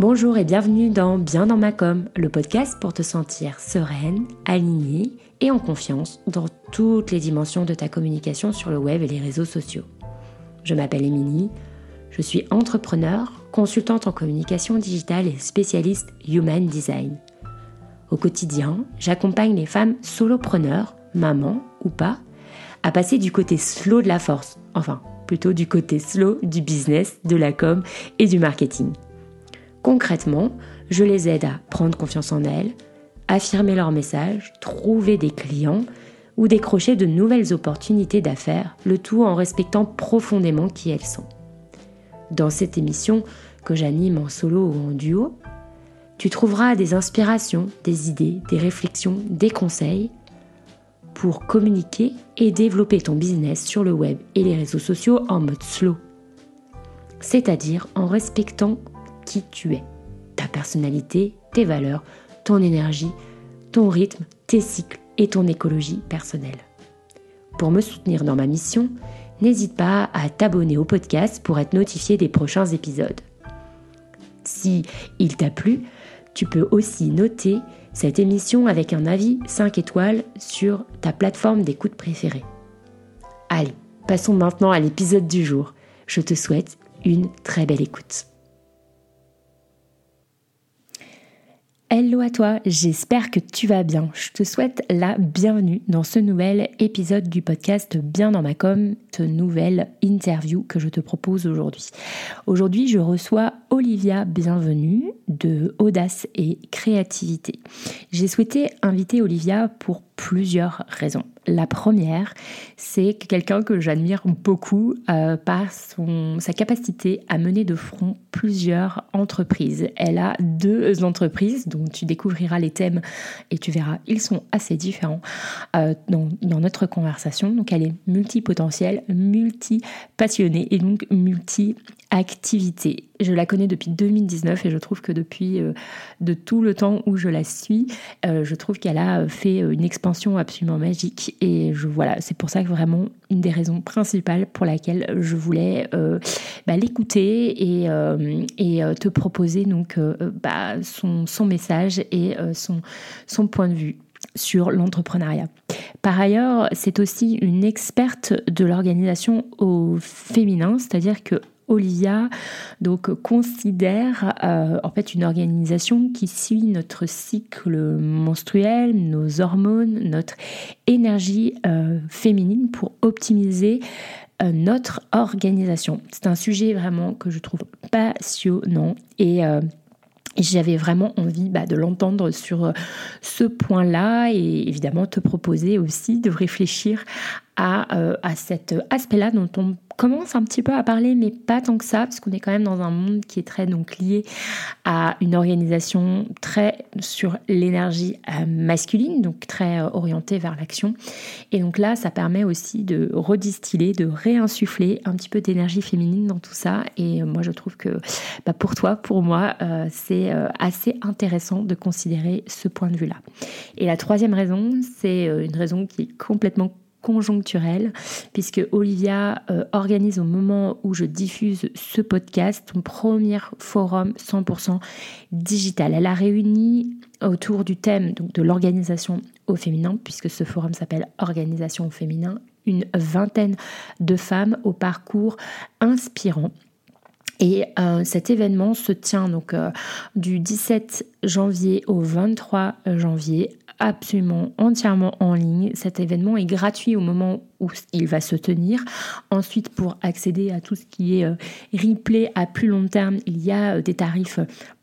[0.00, 5.12] Bonjour et bienvenue dans Bien dans ma com, le podcast pour te sentir sereine, alignée
[5.42, 9.20] et en confiance dans toutes les dimensions de ta communication sur le web et les
[9.20, 9.84] réseaux sociaux.
[10.64, 11.50] Je m'appelle Émilie,
[12.10, 17.18] je suis entrepreneur, consultante en communication digitale et spécialiste Human Design.
[18.10, 22.18] Au quotidien, j'accompagne les femmes solopreneurs, mamans ou pas,
[22.82, 27.20] à passer du côté slow de la force, enfin plutôt du côté slow du business,
[27.24, 27.82] de la com
[28.18, 28.92] et du marketing.
[29.82, 30.52] Concrètement,
[30.90, 32.72] je les aide à prendre confiance en elles,
[33.28, 35.84] affirmer leur message, trouver des clients
[36.36, 41.26] ou décrocher de nouvelles opportunités d'affaires, le tout en respectant profondément qui elles sont.
[42.30, 43.24] Dans cette émission
[43.64, 45.36] que j'anime en solo ou en duo,
[46.16, 50.10] tu trouveras des inspirations, des idées, des réflexions, des conseils
[51.14, 55.62] pour communiquer et développer ton business sur le web et les réseaux sociaux en mode
[55.62, 55.96] slow,
[57.20, 58.78] c'est-à-dire en respectant
[59.24, 59.82] qui tu es,
[60.36, 62.02] ta personnalité, tes valeurs,
[62.44, 63.12] ton énergie,
[63.72, 66.58] ton rythme, tes cycles et ton écologie personnelle.
[67.58, 68.88] Pour me soutenir dans ma mission,
[69.40, 73.20] n'hésite pas à t'abonner au podcast pour être notifié des prochains épisodes.
[74.44, 74.82] Si
[75.18, 75.82] il t'a plu,
[76.34, 77.58] tu peux aussi noter
[77.92, 82.44] cette émission avec un avis 5 étoiles sur ta plateforme d'écoute préférée.
[83.48, 83.74] Allez,
[84.08, 85.74] passons maintenant à l'épisode du jour.
[86.06, 88.31] Je te souhaite une très belle écoute.
[91.94, 94.08] Hello à toi, j'espère que tu vas bien.
[94.14, 98.94] Je te souhaite la bienvenue dans ce nouvel épisode du podcast Bien dans ma com,
[99.10, 101.90] cette nouvelle interview que je te propose aujourd'hui.
[102.46, 107.60] Aujourd'hui, je reçois Olivia Bienvenue de Audace et Créativité.
[108.10, 111.24] J'ai souhaité inviter Olivia pour plusieurs raisons.
[111.46, 112.32] La première,
[112.78, 119.88] c'est quelqu'un que j'admire beaucoup euh, par sa capacité à mener de front plusieurs entreprises.
[119.94, 123.00] Elle a deux entreprises dont tu découvriras les thèmes
[123.50, 125.20] et tu verras, ils sont assez différents
[125.76, 127.50] euh, dans, dans, notre conversation.
[127.50, 133.04] Donc elle est multipotentielle, multi-passionnée et donc multi-activité.
[133.20, 135.72] Je la connais depuis 2019 et je trouve que depuis euh,
[136.20, 137.86] de tout le temps où je la suis,
[138.26, 142.62] euh, je trouve qu'elle a fait une expansion absolument magique et voilà, c'est pour ça
[142.64, 145.88] que vraiment une des raisons principales pour laquelle je voulais
[146.66, 147.88] bah, l'écouter et,
[148.58, 149.98] et te proposer donc
[150.42, 152.80] bah, son, son, message et son,
[153.26, 153.96] son point de vue
[154.34, 155.48] sur l'entrepreneuriat.
[156.00, 162.28] Par ailleurs, c'est aussi une experte de l'organisation au féminin, c'est-à-dire que Olivia
[162.80, 170.34] donc considère euh, en fait une organisation qui suit notre cycle menstruel, nos hormones, notre
[170.86, 174.21] énergie euh, féminine pour optimiser euh,
[174.52, 176.00] notre organisation.
[176.10, 177.60] C'est un sujet vraiment que je trouve
[177.92, 179.42] passionnant et
[180.36, 182.72] j'avais vraiment envie bah, de l'entendre sur
[183.20, 187.04] ce point-là et évidemment te proposer aussi de réfléchir
[187.56, 187.86] à,
[188.22, 191.84] à cet aspect-là dont on commence un petit peu à parler, mais pas tant que
[191.84, 194.24] ça, parce qu'on est quand même dans un monde qui est très donc lié
[194.84, 200.94] à une organisation très sur l'énergie euh, masculine, donc très euh, orientée vers l'action.
[201.52, 206.26] Et donc là, ça permet aussi de redistiller, de réinsuffler un petit peu d'énergie féminine
[206.26, 206.82] dans tout ça.
[206.96, 208.00] Et moi, je trouve que
[208.44, 213.20] bah, pour toi, pour moi, euh, c'est assez intéressant de considérer ce point de vue-là.
[213.78, 217.92] Et la troisième raison, c'est une raison qui est complètement conjoncturelle,
[218.32, 224.78] puisque Olivia euh, organise au moment où je diffuse ce podcast son premier forum 100%
[225.32, 225.92] digital.
[225.94, 231.86] Elle a réuni autour du thème de l'organisation au féminin, puisque ce forum s'appelle Organisation
[231.86, 233.56] au féminin, une vingtaine
[234.00, 235.36] de femmes au parcours
[235.80, 236.52] inspirant.
[237.42, 239.72] Et euh, cet événement se tient donc euh,
[240.14, 245.72] du 17 janvier au 23 janvier absolument entièrement en ligne.
[245.74, 248.84] Cet événement est gratuit au moment où il va se tenir.
[249.32, 251.34] Ensuite, pour accéder à tout ce qui est euh,
[251.74, 254.38] replay à plus long terme, il y a des tarifs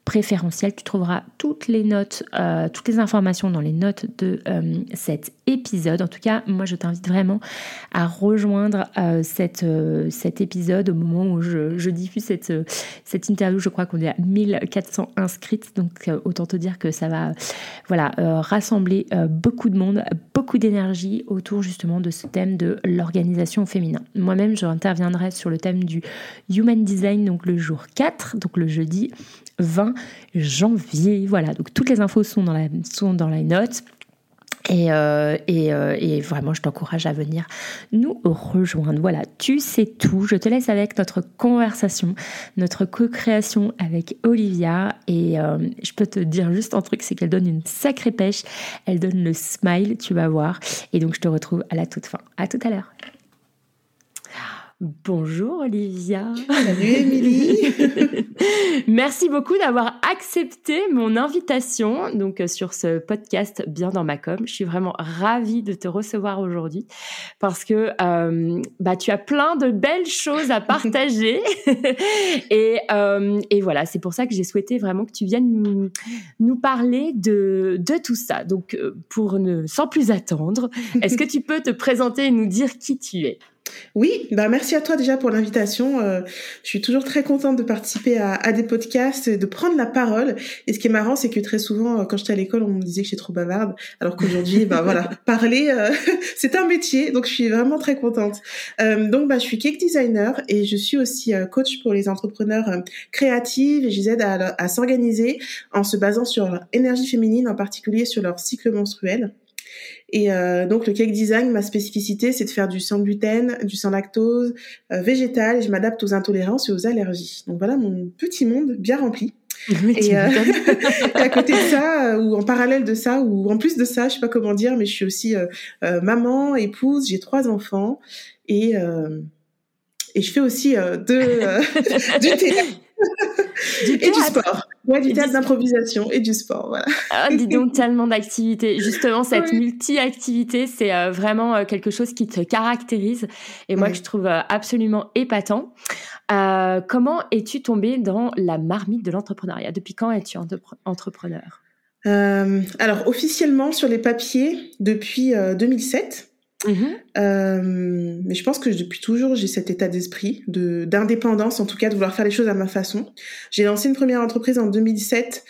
[0.09, 0.73] préférentiel.
[0.73, 5.31] Tu trouveras toutes les notes, euh, toutes les informations dans les notes de euh, cet
[5.45, 6.01] épisode.
[6.01, 7.39] En tout cas, moi, je t'invite vraiment
[7.93, 12.51] à rejoindre euh, cet épisode au moment où je, diffuse cette,
[13.05, 13.59] cette interview.
[13.59, 17.33] Je crois qu'on est à 1400 inscrites, donc autant te dire que ça va
[17.87, 20.03] voilà, rassembler beaucoup de monde,
[20.33, 24.01] beaucoup d'énergie autour justement de ce thème de l'organisation féminin.
[24.15, 26.01] Moi-même, je interviendrai sur le thème du
[26.49, 29.11] Human Design, donc le jour 4, donc le jeudi
[29.59, 29.93] 20
[30.35, 31.25] janvier.
[31.27, 33.83] Voilà, donc toutes les infos sont dans la, sont dans la note.
[34.69, 37.47] Et, euh, et, euh, et, vraiment, je t'encourage à venir
[37.91, 38.99] nous rejoindre.
[38.99, 40.27] Voilà, tu sais tout.
[40.27, 42.13] Je te laisse avec notre conversation,
[42.57, 44.95] notre co-création avec Olivia.
[45.07, 48.43] Et euh, je peux te dire juste un truc, c'est qu'elle donne une sacrée pêche.
[48.85, 50.59] Elle donne le smile, tu vas voir.
[50.93, 52.19] Et donc, je te retrouve à la toute fin.
[52.37, 52.91] À tout à l'heure.
[54.81, 56.33] Bonjour Olivia.
[56.47, 58.25] Salut Émilie.
[58.87, 64.37] Merci beaucoup d'avoir accepté mon invitation donc euh, sur ce podcast Bien dans ma com.
[64.45, 66.85] Je suis vraiment ravie de te recevoir aujourd'hui
[67.39, 71.41] parce que euh, bah tu as plein de belles choses à partager
[72.49, 75.89] et, euh, et voilà c'est pour ça que j'ai souhaité vraiment que tu viennes nous,
[76.39, 78.43] nous parler de de tout ça.
[78.43, 78.77] Donc
[79.09, 80.69] pour ne sans plus attendre,
[81.01, 83.39] est-ce que tu peux te présenter et nous dire qui tu es?
[83.95, 85.99] Oui, bah merci à toi déjà pour l'invitation.
[85.99, 86.21] Euh,
[86.63, 89.85] je suis toujours très contente de participer à, à, des podcasts, et de prendre la
[89.85, 90.35] parole.
[90.67, 92.69] Et ce qui est marrant, c'est que très souvent, euh, quand j'étais à l'école, on
[92.69, 95.89] me disait que j'étais trop bavarde, alors qu'aujourd'hui, bah voilà, parler, euh,
[96.37, 97.11] c'est un métier.
[97.11, 98.41] Donc je suis vraiment très contente.
[98.81, 102.09] Euh, donc bah je suis cake designer et je suis aussi euh, coach pour les
[102.09, 105.39] entrepreneurs créatifs et je les aide à, à s'organiser
[105.73, 109.33] en se basant sur leur énergie féminine, en particulier sur leur cycle menstruel.
[110.11, 113.75] Et euh, donc le cake design, ma spécificité, c'est de faire du sans gluten, du
[113.75, 114.53] sans lactose,
[114.91, 117.43] euh, végétal, et je m'adapte aux intolérances et aux allergies.
[117.47, 119.33] Donc voilà mon petit monde bien rempli.
[119.69, 120.29] et, euh,
[121.15, 124.07] à côté de ça, euh, ou en parallèle de ça, ou en plus de ça,
[124.07, 125.45] je sais pas comment dire, mais je suis aussi euh,
[125.83, 127.99] euh, maman, épouse, j'ai trois enfants,
[128.47, 128.73] et
[130.15, 132.79] et je fais aussi de, du théâtre
[133.85, 134.67] du et du sport.
[134.87, 136.85] Ouais, du théâtre d'improvisation et du sport, voilà.
[137.11, 138.79] Ah, dis donc tellement d'activités.
[138.79, 143.27] Justement, cette multi-activité, c'est euh, vraiment euh, quelque chose qui te caractérise
[143.67, 145.73] et moi que je trouve euh, absolument épatant.
[146.29, 149.71] Comment es-tu tombée dans la marmite de l'entrepreneuriat?
[149.71, 150.37] Depuis quand es-tu
[150.85, 151.61] entrepreneur?
[152.05, 156.28] Alors, officiellement sur les papiers, depuis 2007.
[156.67, 156.85] Mmh.
[157.17, 161.77] Euh, mais je pense que depuis toujours, j'ai cet état d'esprit de d'indépendance, en tout
[161.77, 163.13] cas de vouloir faire les choses à ma façon.
[163.49, 165.45] J'ai lancé une première entreprise en 2007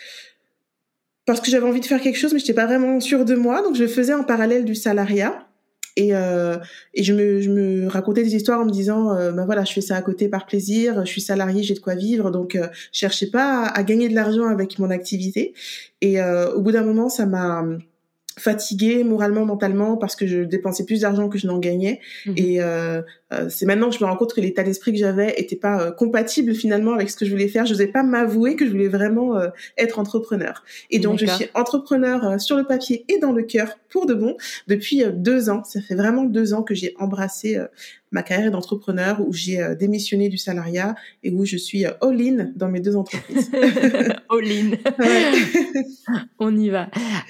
[1.26, 3.34] parce que j'avais envie de faire quelque chose, mais je n'étais pas vraiment sûre de
[3.34, 5.46] moi, donc je faisais en parallèle du salariat.
[5.96, 6.56] Et, euh,
[6.94, 9.72] et je, me, je me racontais des histoires en me disant, euh, ben voilà, je
[9.72, 12.68] fais ça à côté par plaisir, je suis salarié, j'ai de quoi vivre, donc euh,
[12.92, 15.52] je cherchais pas à, à, gagner de l'argent avec mon activité.
[16.00, 17.64] Et euh, au bout d'un moment, ça m'a
[18.40, 22.00] fatiguée moralement, mentalement, parce que je dépensais plus d'argent que je n'en gagnais.
[22.26, 22.32] Mmh.
[22.36, 25.34] Et euh, euh, c'est maintenant que je me rends compte que l'état d'esprit que j'avais
[25.36, 27.66] était pas euh, compatible finalement avec ce que je voulais faire.
[27.66, 29.48] Je n'osais pas m'avouer que je voulais vraiment euh,
[29.78, 30.64] être entrepreneur.
[30.90, 34.36] Et donc je suis entrepreneur sur le papier et dans le cœur pour de bon
[34.66, 35.62] depuis deux ans.
[35.64, 37.58] Ça fait vraiment deux ans que j'ai embrassé
[38.12, 42.80] ma carrière d'entrepreneur où j'ai démissionné du salariat et où je suis all-in dans mes
[42.80, 43.50] deux entreprises.
[44.30, 44.76] all-in.
[46.38, 46.88] On y va.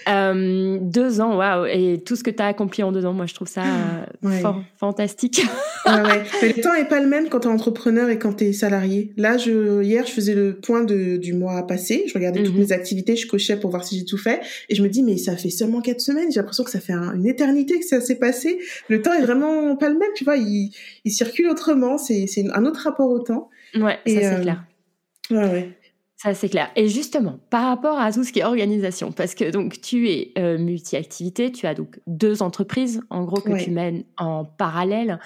[0.09, 1.67] Euh, deux ans, waouh.
[1.67, 3.63] Et tout ce que tu as accompli en deux ans, moi je trouve ça
[4.23, 4.43] ouais.
[4.77, 5.43] fantastique.
[5.97, 6.23] ouais, ouais.
[6.43, 9.13] Mais le temps est pas le même quand t'es entrepreneur et quand t'es salarié.
[9.17, 12.05] Là, je, hier, je faisais le point de, du mois passé.
[12.07, 12.47] Je regardais mm -hmm.
[12.47, 12.61] toutes mhm.
[12.61, 14.41] mes activités, je cochais pour voir si j'ai tout fait.
[14.69, 16.31] Et je me dis, mais ça fait seulement quatre semaines.
[16.33, 18.59] J'ai l'impression que ça fait un, une éternité que ça s'est passé.
[18.89, 20.37] Le temps est vraiment pas le même, tu vois.
[20.37, 20.71] Il,
[21.05, 21.99] il circule autrement.
[21.99, 23.49] C'est, c'est un autre rapport au temps.
[23.75, 24.65] Ouais, et ça c'est euh, clair.
[25.31, 25.69] Ouais, ouais.
[26.23, 26.71] Ça, c'est clair.
[26.77, 30.33] Et justement, par rapport à tout ce qui est organisation, parce que donc tu es
[30.37, 33.65] euh, multi-activité, tu as donc deux entreprises, en gros, que ouais.
[33.65, 35.19] tu mènes en parallèle.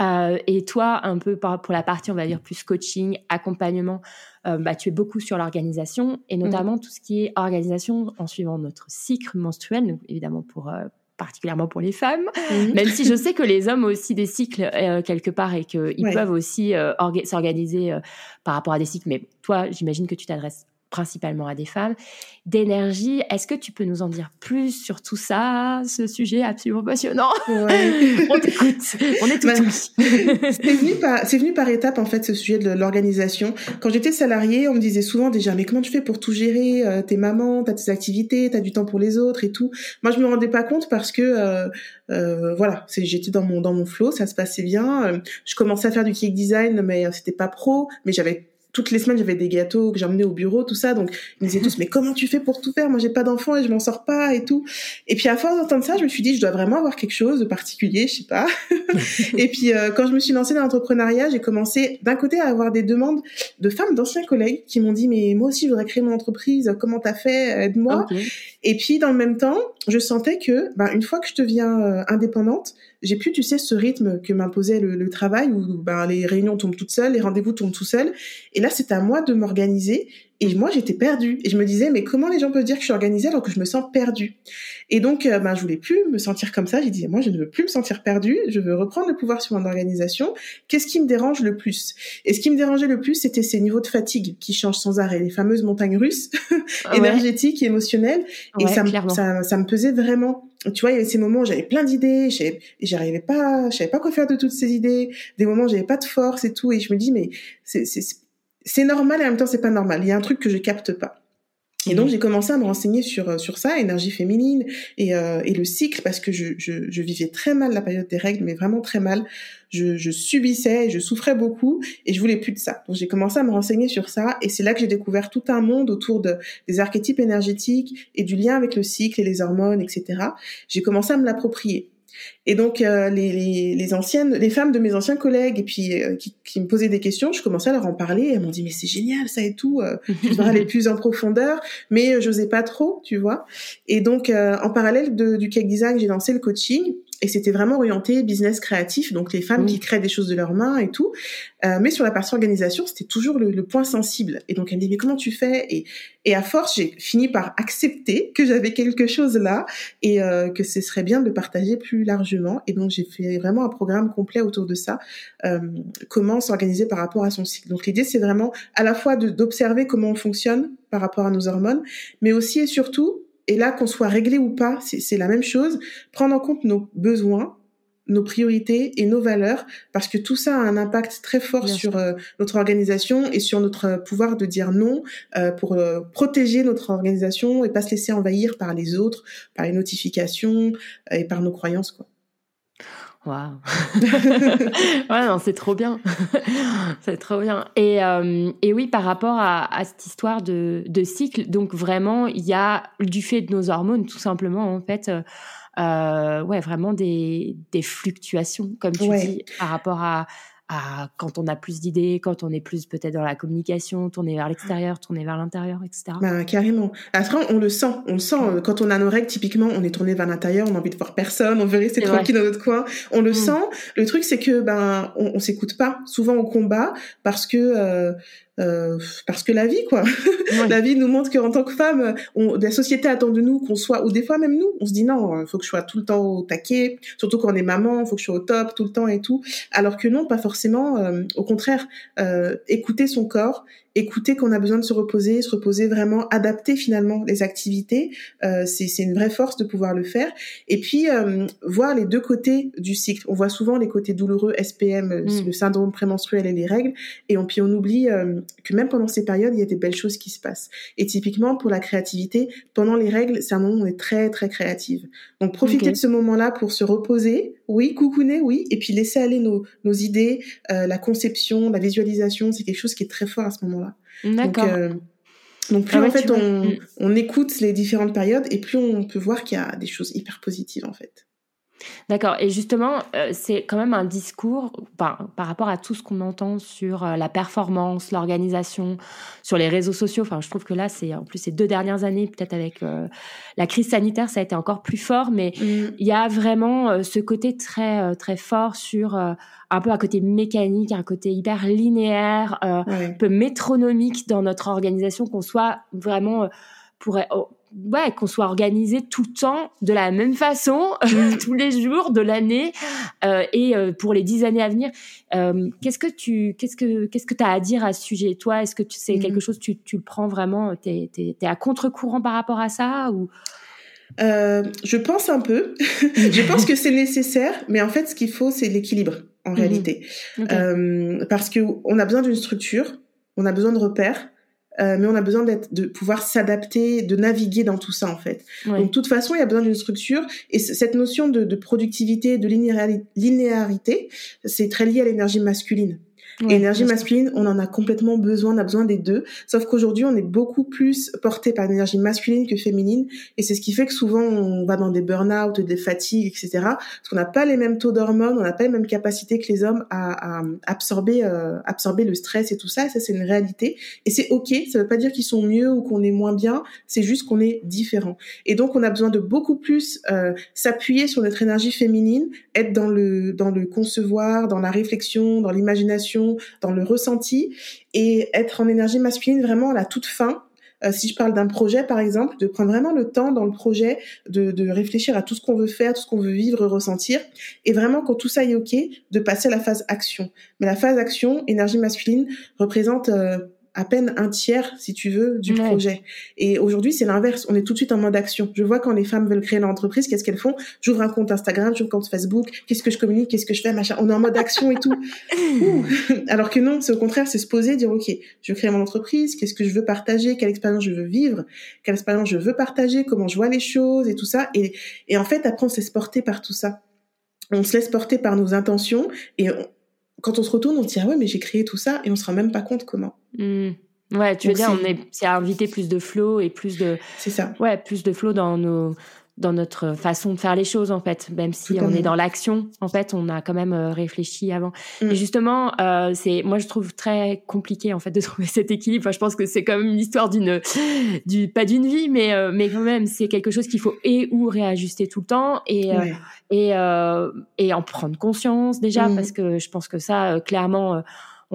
[0.00, 4.02] Euh, et toi, un peu pour la partie, on va dire, plus coaching, accompagnement,
[4.48, 6.80] euh, bah, tu es beaucoup sur l'organisation, et notamment mmh.
[6.80, 10.68] tout ce qui est organisation en suivant notre cycle menstruel, donc évidemment pour...
[11.16, 12.72] Particulièrement pour les femmes, mmh.
[12.74, 15.64] même si je sais que les hommes ont aussi des cycles euh, quelque part et
[15.64, 16.12] qu'ils ouais.
[16.12, 16.92] peuvent aussi euh,
[17.22, 18.00] s'organiser euh,
[18.42, 19.08] par rapport à des cycles.
[19.08, 21.96] Mais toi, j'imagine que tu t'adresses principalement à des femmes,
[22.46, 23.20] d'énergie.
[23.28, 27.30] Est-ce que tu peux nous en dire plus sur tout ça, ce sujet absolument passionnant?
[27.48, 28.26] Ouais.
[28.30, 29.54] On t'écoute, on est tout bah,
[29.98, 33.54] C'est venu par, c'est venu par étapes en fait ce sujet de l'organisation.
[33.80, 36.86] Quand j'étais salariée, on me disait souvent déjà mais comment tu fais pour tout gérer?
[36.86, 39.72] Euh, T'es maman, t'as tes activités, t'as du temps pour les autres et tout.
[40.04, 41.68] Moi je me rendais pas compte parce que euh,
[42.12, 45.20] euh, voilà, j'étais dans mon dans mon flow, ça se passait bien.
[45.44, 48.98] je commençais à faire du cake design mais c'était pas pro, mais j'avais toutes les
[48.98, 50.92] semaines j'avais des gâteaux que j'emmenais au bureau tout ça.
[50.92, 52.90] Donc ils me disaient tous mais comment tu fais pour tout faire?
[52.90, 54.66] Moi j'ai pas d'enfants et je m'en sors pas et tout.
[55.06, 57.12] Et puis à force d'entendre ça je me suis dit je dois vraiment avoir quelque
[57.12, 58.46] chose de particulier je sais pas.
[59.38, 62.48] Et puis euh, quand je me suis lancée dans l'entrepreneuriat j'ai commencé d'un côté à
[62.48, 63.22] avoir des demandes
[63.60, 66.74] de femmes d'anciens collègues qui m'ont dit mais moi aussi je voudrais créer mon entreprise
[66.78, 67.64] comment t'as fait?
[67.64, 68.02] Aide-moi.
[68.04, 68.26] Okay.
[68.64, 71.80] et puis dans le même temps je sentais que ben, une fois que je deviens
[71.80, 76.06] euh, indépendante j'ai plus, tu sais, ce rythme que m'imposait le, le, travail où ben,
[76.06, 78.14] les réunions tombent toutes seules, les rendez-vous tombent tout seuls.
[78.54, 80.08] Et là, c'était à moi de m'organiser.
[80.40, 81.38] Et moi, j'étais perdue.
[81.44, 83.42] Et je me disais, mais comment les gens peuvent dire que je suis organisée alors
[83.42, 84.36] que je me sens perdue?
[84.90, 86.82] Et donc, euh, ben, je voulais plus me sentir comme ça.
[86.82, 88.38] J'ai dit, moi, je ne veux plus me sentir perdue.
[88.48, 90.34] Je veux reprendre le pouvoir sur mon organisation.
[90.66, 91.94] Qu'est-ce qui me dérange le plus?
[92.24, 94.98] Et ce qui me dérangeait le plus, c'était ces niveaux de fatigue qui changent sans
[94.98, 96.30] arrêt, les fameuses montagnes russes
[96.84, 98.24] ah énergétiques et émotionnelles.
[98.58, 100.50] et ça, ça, ça, me pesait vraiment.
[100.74, 102.28] Tu vois, il y avait ces moments où j'avais plein d'idées,
[102.80, 105.10] j'arrivais pas, je savais pas quoi faire de toutes ces idées.
[105.38, 106.72] Des moments où j'avais pas de force et tout.
[106.72, 107.30] Et je me dis, mais
[107.62, 107.84] c'est
[108.64, 110.00] c'est normal et en même temps c'est pas normal.
[110.02, 111.20] Il y a un truc que je capte pas.
[111.86, 112.12] Et donc mhm.
[112.12, 114.64] j'ai commencé à me renseigner sur euh, sur ça, énergie féminine
[114.96, 118.08] et, euh, et le cycle parce que je, je, je, vivais très mal la période
[118.08, 119.24] des règles, mais vraiment très mal.
[119.68, 122.84] Je, je subissais, je souffrais beaucoup et je voulais plus de ça.
[122.86, 125.44] Donc j'ai commencé à me renseigner sur ça et c'est là que j'ai découvert tout
[125.48, 126.36] un monde autour de
[126.68, 130.28] des archétypes énergétiques et du lien avec le cycle et les hormones, etc.
[130.68, 131.90] J'ai commencé à me l'approprier.
[132.46, 136.02] Et donc euh, les, les, les, anciennes, les femmes de mes anciens collègues et puis
[136.02, 138.24] euh, qui, qui, me posaient des questions, je commençais à leur en parler.
[138.24, 139.80] Et elles m'ont dit mais c'est génial ça et tout.
[139.80, 143.46] Euh, je devrais aller plus en profondeur, mais je n'osais pas trop, tu vois.
[143.88, 146.94] Et donc en parallèle de, du cake design, j'ai lancé le coaching
[147.24, 150.52] et c'était vraiment orienté business créatif, donc les femmes qui créent des choses de leurs
[150.52, 151.14] mains et tout.
[151.64, 154.42] Euh, mais sur la partie organisation, c'était toujours le, le, point sensible.
[154.46, 155.64] Et donc elle me dit mais comment tu fais?
[155.70, 155.86] Et,
[156.26, 159.64] et à force, j'ai fini par accepter que j'avais quelque chose là
[160.02, 162.60] et euh, que ce serait bien de le partager plus largement.
[162.66, 164.98] Et donc j'ai fait vraiment un programme complet autour de ça,
[165.46, 165.60] euh,
[166.10, 167.70] comment s'organiser par rapport à son cycle.
[167.70, 171.48] Donc l'idée c'est vraiment à la fois d'observer comment on fonctionne par rapport à nos
[171.48, 171.82] hormones,
[172.20, 175.78] mais aussi et surtout et là, qu'on soit réglé ou pas, c'est la même chose.
[176.12, 177.56] Prendre en compte nos besoins,
[178.06, 181.96] nos priorités et nos valeurs, parce que tout ça a un impact très fort sur
[181.96, 185.02] euh, notre organisation et sur notre pouvoir de dire non
[185.36, 189.24] euh, pour euh, protéger notre organisation et pas se laisser envahir par les autres,
[189.54, 190.72] par les notifications
[191.10, 192.06] et par nos croyances, quoi.
[193.26, 193.52] Waouh
[195.10, 195.98] Ouais, non, c'est trop bien.
[197.00, 197.64] c'est trop bien.
[197.76, 202.26] Et, euh, et, oui, par rapport à, à cette histoire de, de, cycle, donc vraiment,
[202.26, 205.10] il y a du fait de nos hormones, tout simplement, en fait,
[205.78, 210.26] euh, ouais, vraiment des, des fluctuations, comme tu dis, par rapport à
[211.16, 214.48] quand on a plus d'idées, quand on est plus peut-être dans la communication, tourner vers
[214.48, 216.16] l'extérieur, tourner vers l'intérieur, etc.
[216.20, 216.92] Bah, carrément.
[217.12, 218.36] Après, on le sent, on le sent.
[218.40, 220.90] Euh, quand on a nos règles, typiquement, on est tourné vers l'intérieur, on a envie
[220.90, 222.84] de voir personne, on veut rester tranquille dans notre coin.
[223.10, 223.34] On le mm.
[223.34, 223.62] sent.
[223.96, 225.98] Le truc, c'est que ben, on, on s'écoute pas.
[226.06, 228.12] Souvent au combat parce que euh,
[228.60, 230.04] euh, parce que la vie, quoi.
[230.68, 233.74] la vie nous montre qu'en tant que femme, on, la société attend de nous qu'on
[233.74, 235.82] soit, ou des fois même nous, on se dit non, il faut que je sois
[235.82, 238.36] tout le temps au taquet, surtout quand on est maman, il faut que je sois
[238.36, 239.42] au top tout le temps et tout.
[239.72, 240.63] Alors que non, pas forcément.
[240.72, 241.86] Euh, au contraire,
[242.18, 243.64] euh, écouter son corps
[243.94, 248.10] écouter qu'on a besoin de se reposer, se reposer vraiment, adapter finalement les activités.
[248.44, 250.32] Euh, c'est une vraie force de pouvoir le faire.
[250.68, 253.24] Et puis euh, voir les deux côtés du cycle.
[253.28, 255.46] On voit souvent les côtés douloureux, SPM, euh, mm.
[255.46, 256.92] le syndrome prémenstruel et les règles,
[257.28, 259.76] et on, puis on oublie euh, que même pendant ces périodes, il y a des
[259.76, 260.70] belles choses qui se passent.
[260.98, 264.30] Et typiquement pour la créativité, pendant les règles, c'est un moment où on est très
[264.30, 265.06] très créative.
[265.40, 269.38] Donc profiter de ce moment-là pour se reposer, oui, coucouner, oui, et puis laisser aller
[269.38, 273.44] nos, nos idées, euh, la conception, la visualisation, c'est quelque chose qui est très fort
[273.44, 273.83] à ce moment-là.
[274.24, 274.64] D'accord.
[274.66, 274.94] Donc, euh,
[275.70, 276.78] donc plus ah en fait on, mm.
[276.98, 280.12] on, écoute les différentes périodes et plus on peut voir qu'il y a des choses
[280.14, 281.26] hyper positives en fait.
[282.08, 282.36] D'accord.
[282.38, 286.20] Et justement, euh, c'est quand même un discours par, par rapport à tout ce qu'on
[286.20, 288.98] entend sur euh, la performance, l'organisation,
[289.42, 290.22] sur les réseaux sociaux.
[290.22, 293.08] Enfin, je trouve que là, c'est en plus ces deux dernières années, peut-être avec euh,
[293.56, 295.30] la crise sanitaire, ça a été encore plus fort.
[295.30, 295.94] Mais mm.
[295.98, 300.92] il y a vraiment ce côté très très fort sur un peu un côté mécanique,
[300.92, 302.84] un côté hyper linéaire, un
[303.18, 306.48] peu métronomique dans notre organisation, qu'on soit vraiment
[306.98, 307.18] pour
[307.74, 311.38] ouais, qu'on soit organisé tout le temps de la même façon, mm.
[311.40, 312.72] tous les jours de l'année
[313.24, 314.90] euh, et euh, pour les dix années à venir.
[315.34, 318.34] Euh, qu'est-ce que tu, qu'est-ce que, qu'est-ce que as à dire à ce sujet?
[318.34, 319.40] Toi, est-ce que tu sais quelque mm.
[319.40, 323.28] chose, tu, tu le prends vraiment, tu es, à contre-courant par rapport à ça ou?
[324.18, 325.74] Je pense un peu.
[325.80, 329.56] je pense que c'est nécessaire, mais en fait, ce qu'il faut, c'est l'équilibre en mm-hmm.
[329.56, 330.06] réalité,
[331.28, 332.92] parce que on a besoin d'une structure,
[333.36, 334.28] on a besoin de repères
[334.80, 338.18] euh, mais on a besoin d'être, de pouvoir s'adapter, de naviguer dans tout ça en
[338.18, 338.44] fait.
[338.66, 341.56] Donc de toute façon, il y a besoin d'une structure et cette notion de, de
[341.56, 342.48] productivité, de
[343.16, 344.08] linéarité,
[344.44, 345.98] c'est très lié à l'énergie masculine.
[346.40, 349.24] L'énergie masculine, on en a complètement besoin, on a besoin des deux.
[349.46, 353.06] Sauf qu'aujourd'hui, on est beaucoup plus porté par l'énergie masculine que féminine.
[353.36, 356.50] Et c'est ce qui fait que souvent, on va dans des burn-out, des fatigues, etc.
[356.62, 359.50] Parce qu'on n'a pas les mêmes taux d'hormones, on n'a pas les mêmes capacités que
[359.52, 362.88] les hommes à, à absorber, euh, absorber le stress et tout ça.
[362.88, 363.76] ça, c'est une réalité.
[364.06, 364.52] Et c'est OK.
[364.70, 366.62] Ça veut pas dire qu'ils sont mieux ou qu'on est moins bien.
[366.86, 368.16] C'est juste qu'on est différent.
[368.46, 372.72] Et donc, on a besoin de beaucoup plus euh, s'appuyer sur notre énergie féminine, être
[372.72, 376.23] dans le, dans le concevoir, dans la réflexion, dans l'imagination,
[376.60, 377.54] dans le ressenti,
[377.92, 380.42] et être en énergie masculine vraiment à la toute fin.
[380.84, 383.52] Euh, si je parle d'un projet, par exemple, de prendre vraiment le temps dans le
[383.52, 386.66] projet de, de réfléchir à tout ce qu'on veut faire, tout ce qu'on veut vivre,
[386.66, 387.20] ressentir,
[387.64, 388.74] et vraiment quand tout ça est ok,
[389.10, 390.30] de passer à la phase action.
[390.60, 392.26] Mais la phase action, énergie masculine,
[392.58, 393.38] représente euh,
[393.74, 396.02] à peine un tiers, si tu veux, du projet.
[396.36, 397.46] Et aujourd'hui, c'est l'inverse.
[397.48, 398.50] On est tout de suite en mode action.
[398.54, 400.54] Je vois quand les femmes veulent créer leur entreprise, qu'est-ce qu'elles font?
[400.80, 402.48] J'ouvre un compte Instagram, j'ouvre un compte Facebook.
[402.66, 403.30] Qu'est-ce que je communique?
[403.30, 403.72] Qu'est-ce que je fais?
[403.72, 403.96] Machin.
[403.98, 404.94] On est en mode action et tout.
[406.28, 408.10] Alors que non, c'est au contraire, c'est se poser, dire ok,
[408.42, 409.36] je veux créer mon entreprise.
[409.36, 410.36] Qu'est-ce que je veux partager?
[410.36, 411.44] Quelle expérience je veux vivre?
[411.82, 413.04] Quelle expérience je veux partager?
[413.04, 414.50] Comment je vois les choses et tout ça.
[414.54, 414.74] Et,
[415.08, 416.80] et en fait, après, on se laisse porter par tout ça
[417.50, 419.48] on se laisse porter par nos intentions et
[420.22, 422.10] quand on se retourne, on se dit ah ouais mais j'ai créé tout ça et
[422.10, 423.16] on se rend même pas compte comment.
[423.38, 423.70] Mmh.
[424.12, 426.98] Ouais, tu veux dire, on est, c'est à inviter plus de flow et plus de.
[427.18, 427.54] C'est ça.
[427.58, 428.94] Ouais, plus de flow dans nos,
[429.36, 431.28] dans notre façon de faire les choses en fait.
[431.34, 434.72] Même si on est dans l'action en fait on a quand même euh, réfléchi avant.
[435.02, 435.10] Mm.
[435.10, 439.02] et justement euh, c'est moi je trouve très compliqué en fait de trouver cet équilibre.
[439.02, 440.60] Enfin, je pense que c'est quand même l'histoire d'une
[441.26, 444.28] du pas d'une vie mais euh, mais quand même c'est quelque chose qu'il faut et
[444.30, 445.90] ou réajuster tout le temps et
[446.50, 446.68] et
[447.58, 449.16] et en prendre conscience déjà mm.
[449.16, 451.02] parce que je pense que ça clairement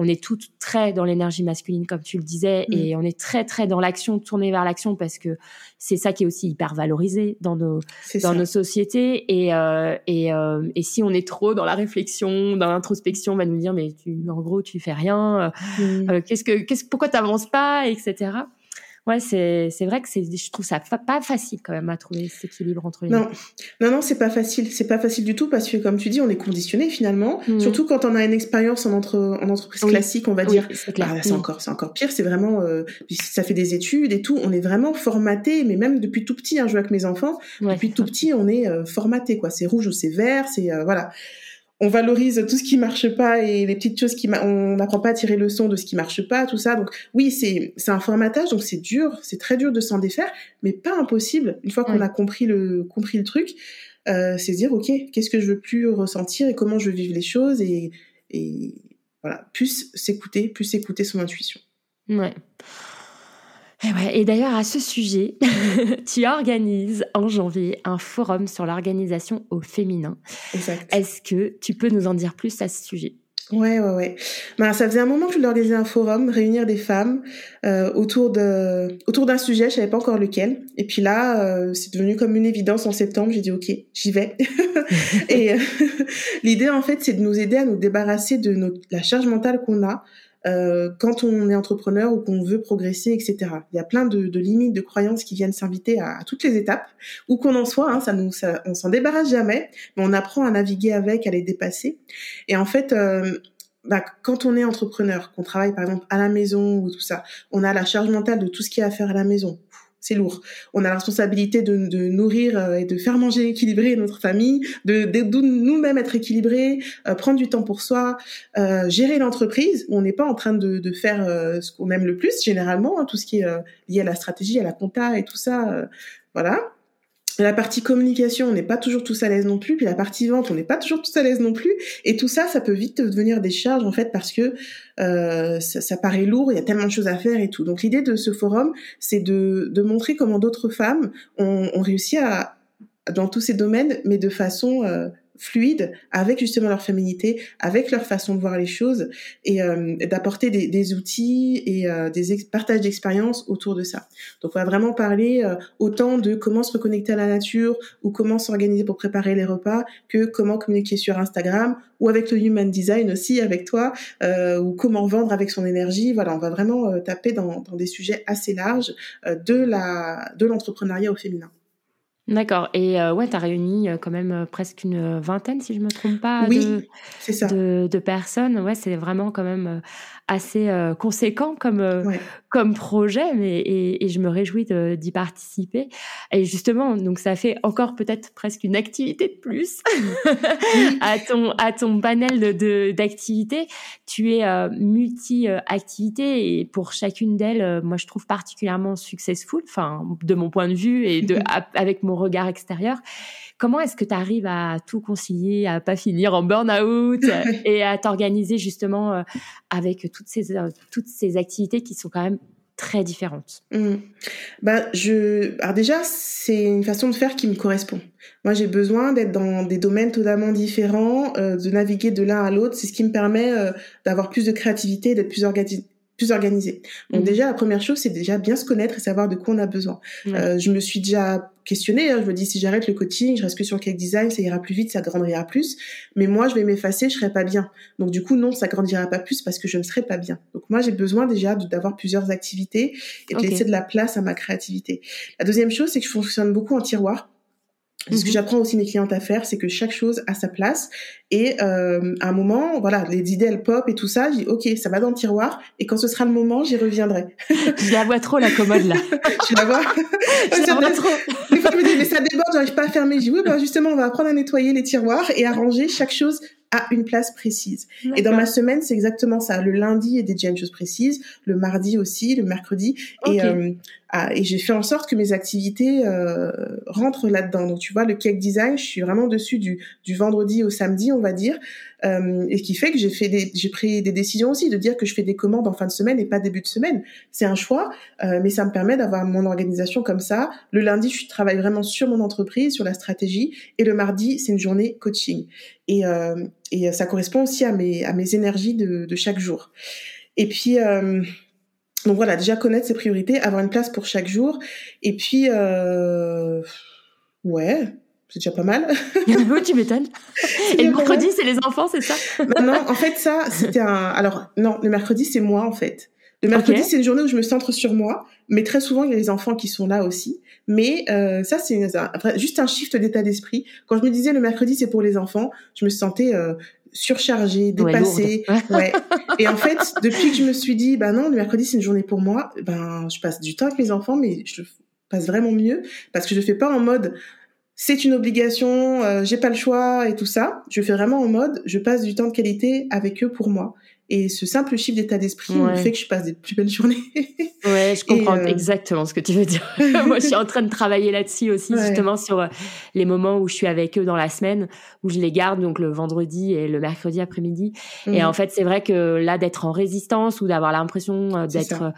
[0.00, 2.72] on est toutes très dans l'énergie masculine, comme tu le disais, mm.
[2.72, 5.36] et on est très, très dans l'action, tourné vers l'action, parce que
[5.78, 7.80] c'est ça qui est aussi hyper valorisé dans nos,
[8.22, 9.24] dans nos sociétés.
[9.30, 13.36] Et, euh, et, euh, et, si on est trop dans la réflexion, dans l'introspection, on
[13.36, 16.22] va nous dire, mais tu, en gros, tu fais rien, euh, mm.
[16.22, 18.30] qu'est-ce que, qu'est-ce, pourquoi t'avances pas, etc
[19.10, 22.28] ouais, c'est c'est vrai que c'est je trouve ça pas facile quand même à trouver
[22.28, 23.20] cet équilibre entre les non.
[23.20, 23.86] deux.
[23.86, 26.20] Non non, c'est pas facile, c'est pas facile du tout parce que comme tu dis,
[26.20, 27.60] on est conditionné finalement, mmh.
[27.60, 30.68] surtout quand on a une expérience en entre en entreprise classique, on va dire.
[30.72, 34.22] C'est ah, c'est encore c'est encore pire, c'est vraiment euh, ça fait des études et
[34.22, 37.04] tout, on est vraiment formaté mais même depuis tout petit hein, je vois avec mes
[37.04, 40.72] enfants, depuis tout petit, on est euh, formaté quoi, c'est rouge ou c'est vert, c'est
[40.72, 41.10] euh, voilà
[41.80, 45.10] on valorise tout ce qui marche pas et les petites choses qui on n'apprend pas
[45.10, 46.76] à tirer le son de ce qui marche pas tout ça.
[46.76, 50.30] Donc oui c'est c'est un formatage donc c'est dur c'est très dur de s'en défaire
[50.62, 53.54] mais pas impossible une fois qu'on a compris le compris le truc
[54.08, 57.14] euh, c'est dire ok qu'est-ce que je veux plus ressentir et comment je veux vivre
[57.14, 57.90] les choses et
[58.30, 58.74] et
[59.22, 61.60] voilà plus s'écouter plus s'écouter son intuition.
[62.08, 62.34] Ouais
[64.12, 65.36] et, d'ailleurs, à ce sujet,
[66.06, 70.18] tu organises en janvier un forum sur l'organisation au féminin.
[70.54, 70.94] Exact.
[70.94, 73.14] Est-ce que tu peux nous en dire plus à ce sujet?
[73.52, 74.16] Ouais, ouais, ouais.
[74.58, 77.22] Ben, ça faisait un moment que je voulais organiser un forum, réunir des femmes
[77.66, 80.62] euh, autour de autour d'un sujet, je savais pas encore lequel.
[80.76, 83.32] Et puis là, euh, c'est devenu comme une évidence en septembre.
[83.32, 84.36] J'ai dit ok, j'y vais.
[85.28, 85.58] et euh,
[86.44, 89.62] l'idée en fait, c'est de nous aider à nous débarrasser de notre, la charge mentale
[89.66, 90.04] qu'on a
[90.46, 93.36] euh, quand on est entrepreneur ou qu'on veut progresser, etc.
[93.72, 96.42] Il y a plein de, de limites, de croyances qui viennent s'inviter à, à, toutes
[96.44, 96.88] les étapes,
[97.28, 100.44] où qu'on en soit, hein, ça nous, ça, on s'en débarrasse jamais, mais on apprend
[100.44, 101.98] à naviguer avec, à les dépasser.
[102.48, 103.38] Et en fait, euh,
[103.84, 107.22] bah, quand on est entrepreneur, qu'on travaille par exemple à la maison ou tout ça,
[107.50, 109.24] on a la charge mentale de tout ce qu'il y a à faire à la
[109.24, 109.58] maison
[110.00, 110.40] c'est lourd.
[110.72, 114.60] On a la responsabilité de, de, nourrir euh, et de faire manger équilibré notre famille,
[114.84, 118.16] de, de, nous-mêmes être équilibrés, euh, prendre du temps pour soi,
[118.58, 119.86] euh, gérer l'entreprise.
[119.88, 122.98] On n'est pas en train de, de faire euh, ce qu'on aime le plus généralement,
[122.98, 123.46] hein, tout ce qui est
[123.88, 125.88] lié à la stratégie, à la compta et tout ça.
[126.34, 126.72] voilà.
[127.38, 129.76] La partie communication, on n'est pas toujours tous à l'aise non plus.
[129.76, 131.72] Puis la partie vente, on n'est pas toujours tous à l'aise non plus.
[132.04, 134.54] Et tout ça, ça peut vite devenir des charges en fait parce que
[134.98, 136.52] euh, ça, paraît lourd.
[136.52, 137.64] Il y a tellement de choses à faire et tout.
[137.64, 142.56] Donc l'idée de ce forum, c'est de, montrer comment d'autres femmes ont, ont réussi à
[143.10, 145.08] dans tous ces domaines, mais de façon euh,
[145.40, 149.08] fluide avec justement leur féminité, avec leur façon de voir les choses
[149.44, 154.06] et euh, d'apporter des, des, outils et euh, des partages d'expériences autour de ça.
[154.42, 158.10] Donc on va vraiment parler euh, autant de comment se reconnecter à la nature ou
[158.10, 162.70] comment s'organiser pour préparer les repas que comment communiquer sur Instagram ou avec le human
[162.70, 166.12] design aussi avec toi ou comment vendre avec son énergie.
[166.14, 168.94] Voilà, on va vraiment taper dans, dans, des sujets assez larges
[169.26, 171.50] de la de l'entrepreneuriat au féminin.
[172.30, 172.68] D'accord.
[172.74, 175.80] Et euh, ouais, tu as réuni euh, quand même euh, presque une vingtaine, si je
[175.80, 176.86] me trompe pas, oui, de,
[177.32, 177.48] ça.
[177.48, 178.58] de, de, personnes.
[178.60, 179.82] Ouais, c'est vraiment quand même
[180.30, 182.04] assez euh, conséquent comme euh,
[182.50, 184.66] comme projet, mais et, et je me réjouis
[184.98, 185.88] d'y participer.
[186.32, 189.82] Et justement, donc ça fait encore peut-être presque une activité de plus
[191.00, 193.68] à ton à ton panel de d'activités.
[194.04, 200.02] Tu es euh, multi activité et pour chacune d'elles, moi je trouve particulièrement successful, enfin
[200.22, 201.38] de mon point de vue et de
[201.74, 202.98] avec mon regard extérieur.
[203.58, 207.22] Comment est-ce que tu arrives à tout concilier, à pas finir en burn-out
[207.64, 209.22] et à t'organiser justement
[209.68, 210.56] avec toutes ces,
[210.90, 212.39] toutes ces activités qui sont quand même
[212.80, 213.62] très différentes.
[213.72, 213.96] Mmh.
[214.62, 215.52] Bah, je...
[215.60, 218.00] Alors déjà, c'est une façon de faire qui me correspond.
[218.42, 222.50] Moi, j'ai besoin d'être dans des domaines totalement différents, euh, de naviguer de l'un à
[222.50, 222.74] l'autre.
[222.74, 223.72] C'est ce qui me permet euh,
[224.06, 225.84] d'avoir plus de créativité, d'être plus organisé
[226.20, 226.82] plus organisé.
[227.08, 227.24] Donc mmh.
[227.24, 229.66] déjà, la première chose, c'est déjà bien se connaître et savoir de quoi on a
[229.66, 230.00] besoin.
[230.26, 233.42] Euh, je me suis déjà questionnée, hein, je me dis si j'arrête le coaching, je
[233.42, 235.78] reste que sur le cake design, ça ira plus vite, ça grandira plus.
[236.16, 237.70] Mais moi, je vais m'effacer, je serai pas bien.
[237.98, 240.38] Donc du coup, non, ça grandira pas plus parce que je ne serai pas bien.
[240.52, 242.92] Donc moi, j'ai besoin déjà d'avoir plusieurs activités
[243.30, 245.00] et de laisser de la place à ma créativité.
[245.38, 247.30] La deuxième chose, c'est que je fonctionne beaucoup en tiroir.
[248.06, 248.32] Ce que mhm.
[248.32, 250.88] j'apprends aussi mes clientes à faire, c'est que chaque chose a sa place.
[251.30, 254.30] Et euh, à un moment, voilà, les idées elles pop et tout ça.
[254.32, 255.60] Je dis ok, ça va dans le tiroir.
[255.78, 257.26] Et quand ce sera le moment, j'y reviendrai.
[257.50, 258.96] je la vois trop la commode là.
[259.46, 259.82] tu la vois
[260.50, 261.08] Je la vois trop.
[261.50, 263.16] Des fois je me dis mais ça déborde, j'arrive pas à fermer.
[263.16, 265.88] Je dis oui, bah justement, on va apprendre à nettoyer les tiroirs et à ranger
[265.88, 266.40] chaque chose
[266.72, 267.88] à une place précise.
[268.16, 269.60] Et dans ma semaine, c'est exactement ça.
[269.60, 271.20] Le lundi, a déjà une chose précise.
[271.44, 272.94] Le mardi aussi, le mercredi.
[273.26, 273.72] Et, euh,
[274.12, 276.50] ah, et j'ai fait en sorte que mes activités euh,
[276.86, 277.68] rentrent là-dedans.
[277.68, 281.12] Donc, tu vois, le cake design, je suis vraiment dessus du, du vendredi au samedi,
[281.12, 281.56] on va dire.
[282.04, 284.96] Euh, et qui fait que j'ai fait des, j'ai pris des décisions aussi de dire
[284.96, 287.04] que je fais des commandes en fin de semaine et pas début de semaine.
[287.30, 287.90] C'est un choix,
[288.24, 290.50] euh, mais ça me permet d'avoir mon organisation comme ça.
[290.72, 294.50] Le lundi, je travaille vraiment sur mon entreprise, sur la stratégie, et le mardi, c'est
[294.50, 295.46] une journée coaching.
[295.86, 296.34] Et, euh,
[296.72, 299.70] et ça correspond aussi à mes, à mes énergies de, de chaque jour.
[300.36, 301.22] Et puis, euh,
[302.06, 304.58] donc voilà, déjà connaître ses priorités, avoir une place pour chaque jour,
[305.02, 306.62] et puis, euh,
[307.44, 307.94] ouais,
[308.28, 308.86] c'est déjà pas mal.
[309.26, 310.06] oui, tu m'étonnes.
[310.78, 312.14] Et le mercredi, c'est les enfants, c'est ça?
[312.62, 314.06] Non, en fait, ça, c'était un.
[314.10, 316.10] Alors, non, le mercredi, c'est moi, en fait.
[316.42, 319.10] Le mercredi, c'est une journée où je me centre sur moi, mais très souvent, il
[319.10, 320.40] y a les enfants qui sont là aussi.
[320.66, 321.78] Mais euh, ça, c'est
[322.36, 323.66] juste un shift d'état d'esprit.
[323.86, 326.54] Quand je me disais le mercredi, c'est pour les enfants, je me sentais euh,
[326.92, 328.44] surchargée, dépassée.
[328.70, 328.92] Ouais,
[329.38, 331.82] Et en fait, depuis que je me suis dit, bah non, le mercredi, c'est une
[331.82, 334.62] journée pour moi, ben, je passe du temps avec mes enfants, mais je
[335.08, 337.14] passe vraiment mieux parce que je fais pas en mode
[337.82, 340.64] c'est une obligation, euh, j'ai pas le choix et tout ça.
[340.68, 343.74] Je fais vraiment en mode, je passe du temps de qualité avec eux pour moi.
[344.10, 346.98] Et ce simple chiffre d'état d'esprit fait que je passe des plus belles journées.
[348.14, 349.62] Comprends euh, exactement ce que tu veux dire.
[350.06, 352.46] Moi, je suis en train de travailler là-dessus aussi, justement sur euh,
[352.94, 354.68] les moments où je suis avec eux dans la semaine,
[355.02, 357.72] où je les garde, donc le vendredi et le mercredi après-midi.
[358.06, 361.92] Et en fait, c'est vrai que là, d'être en résistance ou d'avoir l'impression d'être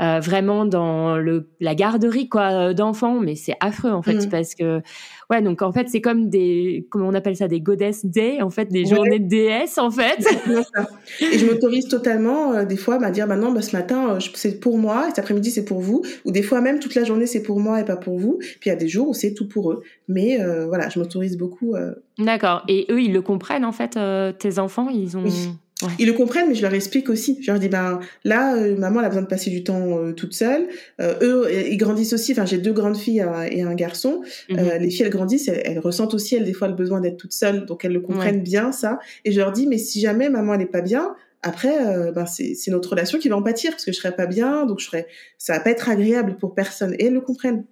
[0.00, 4.28] euh, vraiment dans le la garderie quoi d'enfants mais c'est affreux en fait mmh.
[4.28, 4.82] parce que
[5.30, 8.50] ouais donc en fait c'est comme des comment on appelle ça des goddess day en
[8.50, 10.18] fait des journées de déesse en fait.
[11.20, 14.18] Et je m'autorise totalement euh, des fois à dire bah non bah ce matin euh,
[14.34, 17.04] c'est pour moi et cet après-midi c'est pour vous ou des fois même toute la
[17.04, 19.14] journée c'est pour moi et pas pour vous puis il y a des jours où
[19.14, 19.82] c'est tout pour eux.
[20.08, 21.74] Mais voilà je m'autorise beaucoup
[22.18, 22.64] d'accord.
[22.68, 23.98] Et eux ils le comprennent en fait
[24.38, 25.24] tes enfants ils ont
[25.98, 27.38] ils le comprennent, mais je leur explique aussi.
[27.42, 30.12] Je leur dis, ben là, euh, maman, elle a besoin de passer du temps euh,
[30.12, 30.68] toute seule.
[31.00, 32.32] Euh, eux, ils grandissent aussi.
[32.32, 34.22] Enfin, j'ai deux grandes filles et un garçon.
[34.48, 34.58] Mhm.
[34.80, 37.66] les filles, elles grandissent, elles, ressentent aussi, elles, des fois, le besoin d'être toutes seules.
[37.66, 38.98] Donc, elles le comprennent bien, ça.
[39.24, 41.76] Et je leur dis, mais si jamais maman, elle est pas bien, après,
[42.12, 44.80] ben, c'est notre relation qui va en pâtir, parce que je serai pas bien, donc
[44.80, 45.06] je serai,
[45.38, 46.94] ça va pas être agréable pour personne.
[46.98, 47.64] Et elles le comprennent.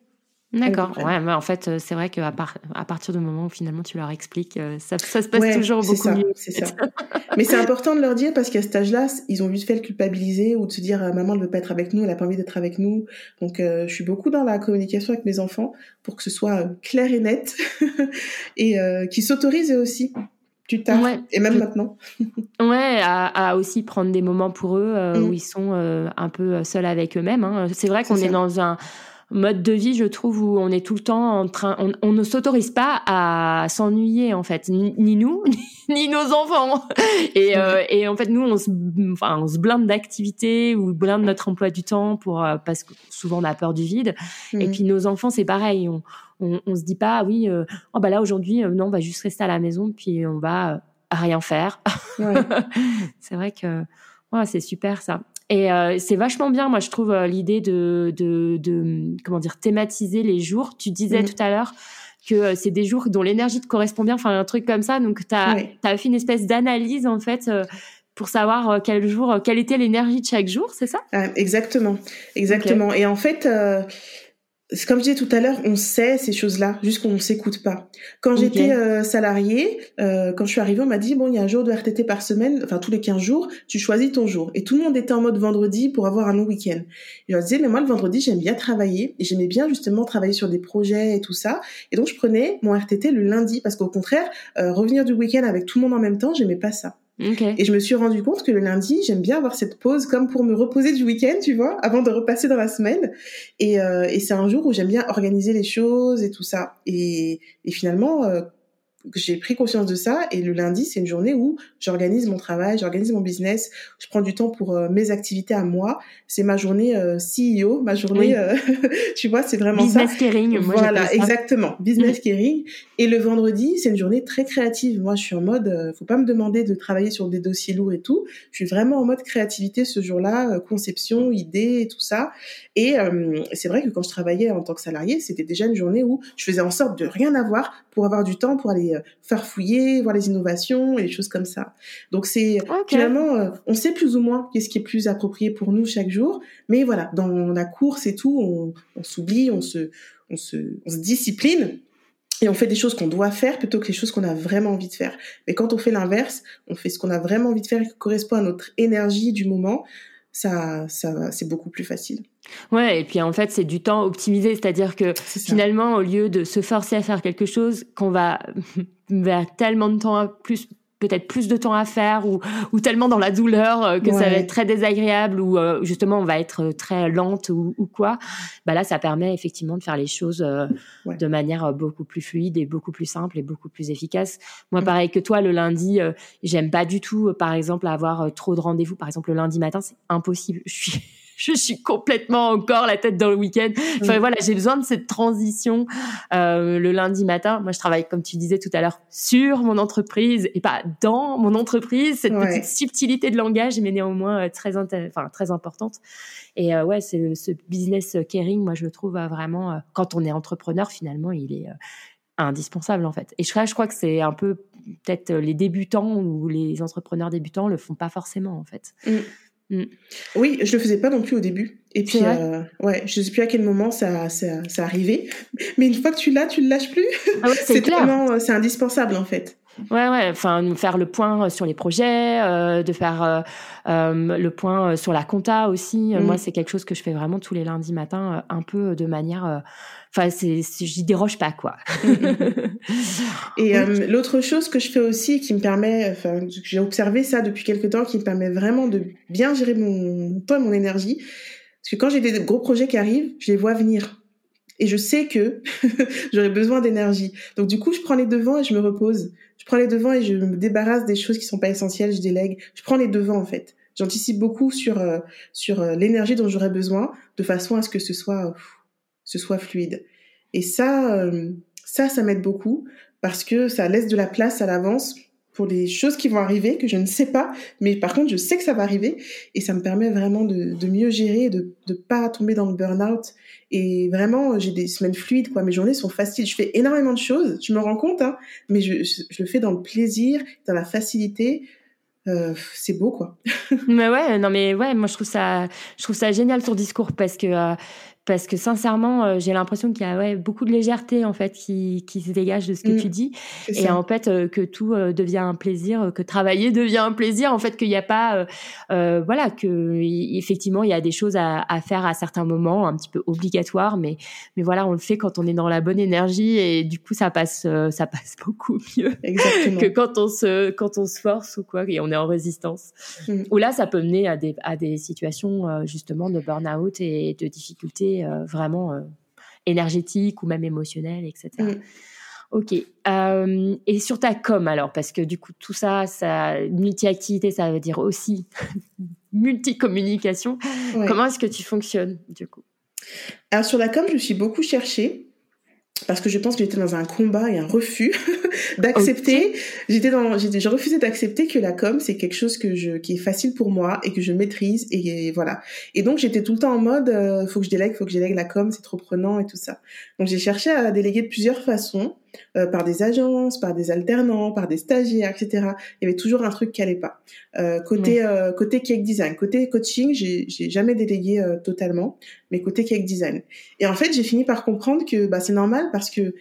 [0.54, 0.96] D'accord.
[1.04, 2.32] Ouais, mais en fait, euh, c'est vrai qu'à
[2.74, 5.82] à partir du moment où finalement tu leur expliques, euh, ça, ça se passe toujours
[5.82, 6.32] beaucoup mieux.
[6.34, 6.66] C'est ça.
[7.36, 9.80] mais c'est important de leur dire parce qu'à cet âge-là, ils ont juste fait le
[9.80, 12.14] culpabiliser ou de se dire euh, maman ne veut pas être avec nous, elle a
[12.14, 13.06] pas envie d'être avec nous.
[13.40, 17.12] Donc, je suis beaucoup dans la communication avec mes enfants pour que ce soit clair
[17.12, 17.56] et net
[18.56, 18.78] et
[19.10, 20.12] qu'ils s'autorisent aussi
[20.68, 21.00] plus tard
[21.32, 21.96] et même maintenant.
[22.60, 25.34] ouais, à, aussi prendre des moments pour eux où mm.
[25.34, 25.72] ils sont
[26.16, 27.44] un peu seuls avec eux-mêmes.
[27.44, 27.66] Hein.
[27.72, 28.76] C'est vrai qu'on est dans un
[29.30, 32.22] mode de vie, je trouve, où on est tout le temps en train, on, ne
[32.22, 35.42] s'autorise pas à s'ennuyer en fait, ni, nous,
[35.88, 36.86] ni, nos enfants.
[37.34, 38.70] Et, euh, et, en fait, nous, on se,
[39.12, 42.94] enfin, on se blinde d'activités ou blinde notre emploi du temps pour euh, parce que
[43.10, 44.14] souvent on a peur du vide.
[44.52, 44.70] Et mm.
[44.70, 45.88] puis nos enfants, c'est pareil.
[45.88, 46.02] On,
[46.40, 49.00] on, on, se dit pas, ah oui, euh, oh bah là aujourd'hui, non, on va
[49.00, 51.80] juste rester à la maison, puis on va rien faire.
[53.20, 53.84] c'est vrai que
[54.32, 55.20] ouais, c'est super ça.
[55.50, 59.58] Et euh, c'est vachement bien, moi, je trouve, euh, l'idée de, de, de, comment dire,
[59.58, 60.76] thématiser les jours.
[60.78, 61.26] Tu disais mm.
[61.26, 61.74] tout à l'heure
[62.26, 65.00] que euh, c'est des jours dont l'énergie te correspond bien, enfin, un truc comme ça.
[65.00, 67.50] Donc, tu as, as, fait une espèce d'analyse, en fait,
[68.14, 71.00] pour savoir quel jour, quelle était l'énergie de chaque jour, c'est ça?
[71.36, 71.98] Exactement,
[72.36, 72.94] exactement.
[72.94, 73.46] Et en fait,
[74.86, 77.88] comme je disais tout à l'heure, on sait ces choses-là, juste qu'on ne s'écoute pas.
[78.20, 81.38] Quand j'étais euh, salariée, euh, quand je suis arrivée, on m'a dit, bon, il y
[81.38, 84.26] a un jour de RTT par semaine, enfin tous les 15 jours, tu choisis ton
[84.26, 84.50] jour.
[84.54, 86.80] Et tout le monde était en mode vendredi pour avoir un long week-end.
[86.80, 86.84] Et
[87.28, 89.14] je leur disais, mais moi, le vendredi, j'aime bien travailler.
[89.18, 91.60] Et j'aimais bien justement travailler sur des projets et tout ça.
[91.92, 95.44] Et donc, je prenais mon RTT le lundi, parce qu'au contraire, euh, revenir du week-end
[95.44, 96.96] avec tout le monde en même temps, j'aimais pas ça.
[97.56, 100.28] Et je me suis rendu compte que le lundi, j'aime bien avoir cette pause comme
[100.28, 103.12] pour me reposer du week-end, tu vois, avant de repasser dans la semaine.
[103.60, 106.76] Et, euh, et c'est un jour où j'aime bien organiser les choses et tout ça.
[106.86, 108.42] Et, et finalement, euh,
[109.14, 112.78] j'ai pris conscience de ça et le lundi c'est une journée où j'organise mon travail,
[112.78, 116.00] j'organise mon business, je prends du temps pour euh, mes activités à moi.
[116.26, 118.54] C'est ma journée euh, CEO, ma journée, euh,
[119.16, 120.16] tu vois, c'est vraiment business ça.
[120.16, 120.58] caring.
[120.58, 122.64] Moi, voilà, exactement, business caring.
[122.98, 125.00] Et le vendredi c'est une journée très créative.
[125.02, 127.92] Moi je suis en mode, faut pas me demander de travailler sur des dossiers lourds
[127.92, 128.24] et tout.
[128.52, 132.32] Je suis vraiment en mode créativité ce jour-là, conception, idée et tout ça.
[132.76, 132.94] Et
[133.52, 136.20] c'est vrai que quand je travaillais en tant que salarié, c'était déjà une journée où
[136.36, 139.44] je faisais en sorte de rien avoir pour avoir du temps pour aller euh, faire
[139.44, 141.74] fouiller, voir les innovations et les choses comme ça.
[142.10, 145.72] Donc c'est finalement, euh, on sait plus ou moins qu'est-ce qui est plus approprié pour
[145.72, 149.90] nous chaque jour, mais voilà, dans la course et tout, on, on s'oublie, on se,
[150.30, 151.78] on se, on se discipline
[152.42, 154.70] et on fait des choses qu'on doit faire plutôt que les choses qu'on a vraiment
[154.70, 155.16] envie de faire.
[155.46, 157.86] Mais quand on fait l'inverse, on fait ce qu'on a vraiment envie de faire et
[157.86, 159.84] qui correspond à notre énergie du moment,
[160.34, 162.24] ça, ça, c'est beaucoup plus facile.
[162.72, 166.42] Ouais, et puis en fait, c'est du temps optimisé, c'est-à-dire que finalement, au lieu de
[166.42, 168.40] se forcer à faire quelque chose qu'on va
[169.08, 170.68] vers tellement de temps plus
[171.08, 172.40] peut-être plus de temps à faire ou,
[172.72, 176.18] ou tellement dans la douleur euh, que ça va être très désagréable ou euh, justement
[176.18, 178.18] on va être euh, très lente ou, ou, quoi,
[178.66, 182.66] bah là ça permet effectivement de faire les choses de manière beaucoup plus fluide et
[182.66, 184.38] beaucoup plus simple et beaucoup plus efficace.
[184.72, 184.84] Moi mm.
[184.84, 186.00] pareil que toi le lundi,
[186.42, 188.96] j'aime pas du tout par exemple avoir trop de rendez-vous.
[188.96, 190.60] Par exemple le lundi matin c'est impossible.
[190.66, 191.02] Je suis
[191.36, 193.70] je suis complètement encore la tête dans le week-end.
[194.02, 195.86] Enfin voilà, j'ai besoin de cette transition
[196.32, 197.60] euh, le lundi matin.
[197.60, 201.38] Moi, je travaille, comme tu disais tout à l'heure, sur mon entreprise et pas dans
[201.38, 202.20] mon entreprise.
[202.20, 206.00] Cette petite subtilité de langage, mais néanmoins euh, très, enfin, très importante.
[206.56, 210.14] Et euh, ouais, c'est ce business caring, moi, je le trouve euh, vraiment, euh, quand
[210.14, 211.66] on est entrepreneur, finalement, il est
[212.36, 213.34] indispensable en fait.
[213.38, 214.56] Et je crois, je crois que c'est un peu
[215.04, 218.94] peut-être les débutants ou les entrepreneurs débutants le font pas forcément en fait.
[219.06, 219.18] Mm.
[219.70, 219.84] Mm.
[220.36, 221.80] Oui, je le faisais pas non plus au début.
[221.94, 225.28] Et puis, euh, ouais, je sais plus à quel moment ça, ça, ça arrivait.
[225.78, 227.06] Mais une fois que tu l'as, tu le lâches plus.
[227.42, 229.56] Ah c'est vraiment, euh, c'est indispensable en fait.
[229.90, 230.28] Ouais, ouais.
[230.30, 233.44] Enfin, faire le point sur les projets, euh, de faire
[233.86, 236.14] euh, le point sur la compta aussi.
[236.20, 236.38] Moi, mm.
[236.38, 239.62] c'est quelque chose que je fais vraiment tous les lundis matins, un peu de manière
[240.16, 241.74] Enfin, c'est, j'y déroge pas, quoi.
[243.58, 247.40] et euh, l'autre chose que je fais aussi, qui me permet, enfin, j'ai observé ça
[247.40, 251.16] depuis quelques temps, qui me permet vraiment de bien gérer mon temps et mon énergie,
[251.16, 254.22] parce que quand j'ai des gros projets qui arrivent, je les vois venir.
[254.78, 255.62] Et je sais que
[256.32, 257.32] j'aurai besoin d'énergie.
[257.56, 259.32] Donc du coup, je prends les devants et je me repose.
[259.56, 262.20] Je prends les devants et je me débarrasse des choses qui sont pas essentielles, je
[262.20, 262.58] délègue.
[262.74, 263.76] Je prends les devants en fait.
[263.96, 265.20] J'anticipe beaucoup sur euh,
[265.52, 268.54] sur euh, l'énergie dont j'aurai besoin, de façon à ce que ce soit
[269.24, 270.04] ce soit fluide.
[270.52, 271.52] Et ça, euh,
[271.84, 272.86] ça, ça m'aide beaucoup
[273.20, 275.14] parce que ça laisse de la place à l'avance
[275.54, 278.36] pour les choses qui vont arriver que je ne sais pas, mais par contre je
[278.36, 279.16] sais que ça va arriver
[279.54, 282.76] et ça me permet vraiment de, de mieux gérer, de ne pas tomber dans le
[282.76, 283.34] burn-out
[283.70, 285.62] et vraiment j'ai des semaines fluides quoi.
[285.62, 288.36] Mes journées sont faciles, je fais énormément de choses, je me rends compte, hein,
[288.68, 291.62] mais je, je, le fais dans le plaisir, dans la facilité.
[292.26, 293.36] Euh, c'est beau quoi.
[293.86, 297.12] mais ouais, non mais ouais, moi je trouve ça, je trouve ça génial ton discours
[297.12, 297.74] parce que euh,
[298.26, 301.52] parce que sincèrement, euh, j'ai l'impression qu'il y a ouais, beaucoup de légèreté en fait
[301.52, 303.00] qui, qui se dégage de ce que mm.
[303.00, 303.32] tu dis,
[303.68, 307.52] et en fait euh, que tout euh, devient un plaisir, que travailler devient un plaisir,
[307.52, 308.46] en fait qu'il n'y a pas,
[308.88, 310.00] voilà, que
[310.36, 313.22] effectivement il y a des choses à, à, faire à certains moments, un petit peu
[313.26, 314.16] obligatoires, mais
[314.56, 317.14] mais voilà, on le fait quand on est dans la bonne énergie et du coup
[317.14, 321.64] ça passe, ça passe beaucoup mieux que quand on se quand on se force ou
[321.64, 322.92] quoi et on est en résistance.
[323.28, 323.42] Mm.
[323.50, 327.46] Ou là, ça peut mener à des à des situations justement de burn-out et de
[327.48, 329.00] difficultés euh, vraiment euh,
[329.66, 331.50] énergétique ou même émotionnelle, etc.
[331.58, 331.80] Mm.
[332.50, 332.74] Ok.
[333.08, 337.72] Euh, et sur ta com alors, parce que du coup tout ça, ça multi-activité, ça
[337.72, 338.46] veut dire aussi
[339.32, 340.58] multi-communication.
[341.06, 342.62] Comment est-ce que tu fonctionnes du coup?
[343.50, 345.26] Alors sur la com, je suis beaucoup cherchée
[346.06, 348.12] parce que je pense que j'étais dans un combat et un refus
[348.78, 349.52] d'accepter.
[349.88, 353.18] J'étais dans, j'ai refusé d'accepter que la com c'est quelque chose que je, qui est
[353.18, 355.60] facile pour moi et que je maîtrise et, voilà.
[355.94, 358.10] Et donc j'étais tout le temps en mode, euh, faut que je délègue, faut que
[358.10, 359.80] je délègue la com, c'est trop prenant et tout ça.
[360.18, 362.16] Donc j'ai cherché à déléguer de plusieurs façons.
[362.56, 365.68] Euh, par des agences, par des alternants, par des stagiaires, etc.
[366.00, 367.20] Il y avait toujours un truc qui allait pas.
[367.58, 372.18] Euh, côté euh, côté cake design, côté coaching, j'ai j'ai jamais délégué euh, totalement,
[372.50, 373.42] mais côté cake design.
[373.78, 376.34] Et en fait, j'ai fini par comprendre que bah c'est normal parce que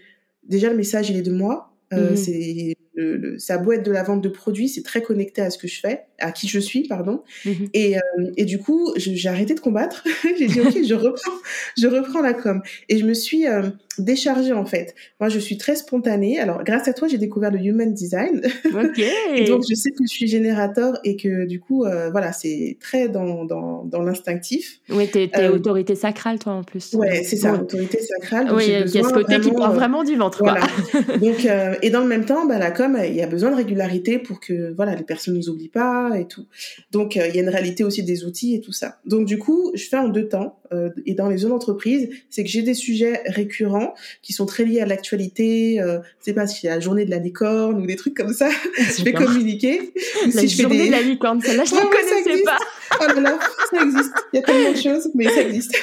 [0.47, 2.15] déjà le message il est de moi, mhm.
[2.15, 5.41] c'est le, le, ça a beau être de la vente de produits, c'est très connecté
[5.41, 7.23] à ce que je fais, à qui je suis, pardon.
[7.45, 7.69] Mhm.
[7.73, 10.03] Et, euh, et du coup, j'ai arrêté de combattre.
[10.37, 11.31] j'ai dit ok, je reprends,
[11.77, 12.61] je reprends la com.
[12.89, 13.63] Et je me suis, euh,
[13.97, 14.95] décharger en fait.
[15.19, 16.39] Moi, je suis très spontanée.
[16.39, 18.41] Alors, grâce à toi, j'ai découvert le human design.
[18.65, 18.99] Ok.
[19.35, 22.77] et donc, je sais que je suis générateur et que du coup, euh, voilà, c'est
[22.79, 24.79] très dans, dans, dans l'instinctif.
[24.89, 26.93] Oui, t'es es euh, autorité sacrale, toi, en plus.
[26.93, 28.51] Ouais, c'est ça, autorité sacrale.
[28.53, 30.39] oui, il y a ce côté qui prend vraiment du ventre.
[30.39, 30.61] Voilà.
[31.19, 31.47] donc,
[31.81, 34.39] et dans le même temps, bah, la com, il y a besoin de régularité pour
[34.39, 36.45] que voilà, les personnes ne nous oublient pas et tout.
[36.91, 38.99] Donc, il y a une réalité aussi des outils et tout ça.
[39.05, 40.59] Donc, du coup, je fais en deux temps.
[41.05, 43.82] et dans les zones d'entreprise, c'est que j'ai des sujets récurrents
[44.21, 45.81] qui sont très liés à l'actualité.
[45.81, 48.49] Euh, je sais pas a la journée de la licorne ou des trucs comme ça.
[48.97, 49.93] je vais communiquer.
[50.33, 52.57] la si journée de la licorne, celle-là, je ne connaissais pas.
[52.99, 54.13] Oh là là, ça existe.
[54.33, 55.75] Il y a tellement de choses, mais ça existe.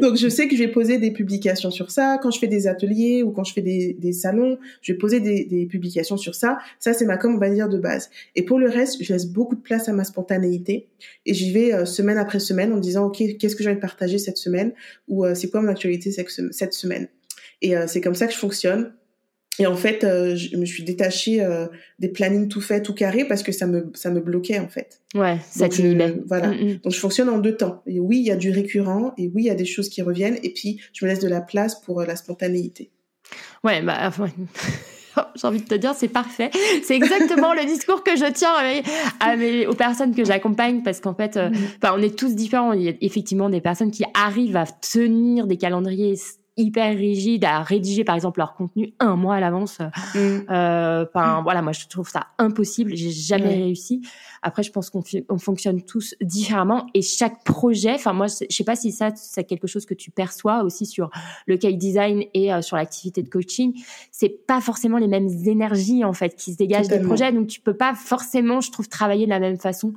[0.00, 2.18] Donc, je sais que je vais poser des publications sur ça.
[2.22, 5.20] Quand je fais des ateliers ou quand je fais des, des salons, je vais poser
[5.20, 6.58] des, des publications sur ça.
[6.78, 8.10] Ça, c'est ma com, on va dire, de base.
[8.36, 10.88] Et pour le reste, je laisse beaucoup de place à ma spontanéité
[11.26, 13.80] et j'y vais euh, semaine après semaine en disant, OK, qu'est-ce que j'ai envie de
[13.80, 14.72] partager cette semaine?
[15.08, 17.08] Ou euh, c'est quoi mon actualité cette semaine?
[17.62, 18.92] Et euh, c'est comme ça que je fonctionne.
[19.60, 21.66] Et en fait, euh, je me suis détachée euh,
[21.98, 25.02] des plannings tout faits, tout carrés, parce que ça me, ça me bloquait, en fait.
[25.14, 26.16] Ouais, ça t'inhibait.
[26.26, 26.48] Voilà.
[26.48, 26.76] Mm, mm.
[26.82, 27.82] Donc, je fonctionne en deux temps.
[27.86, 30.00] Et oui, il y a du récurrent, et oui, il y a des choses qui
[30.00, 32.90] reviennent, et puis, je me laisse de la place pour la spontanéité.
[33.62, 34.10] Ouais, bah,
[35.36, 36.50] j'ai envie de te dire, c'est parfait.
[36.82, 38.54] C'est exactement le discours que je tiens
[39.20, 41.52] à mes, aux personnes que j'accompagne parce qu'en fait, mm.
[41.84, 42.72] on est tous différents.
[42.72, 46.16] Il y a effectivement des personnes qui arrivent à tenir des calendriers
[46.56, 49.78] hyper rigides à rédiger par exemple leur contenu un mois à l'avance.
[50.14, 50.18] Mm.
[50.50, 51.42] Euh, enfin mm.
[51.44, 52.94] voilà, moi je trouve ça impossible.
[52.94, 54.02] J'ai jamais réussi.
[54.42, 57.94] Après, je pense qu'on on fonctionne tous différemment et chaque projet.
[57.94, 61.10] Enfin moi, je sais pas si ça c'est quelque chose que tu perçois aussi sur
[61.46, 63.74] le cake design et euh, sur l'activité de coaching.
[64.10, 67.60] C'est pas forcément les mêmes énergies en fait qui se dégagent des projets, donc tu
[67.60, 69.92] peux pas forcément, je trouve, travailler de la même façon.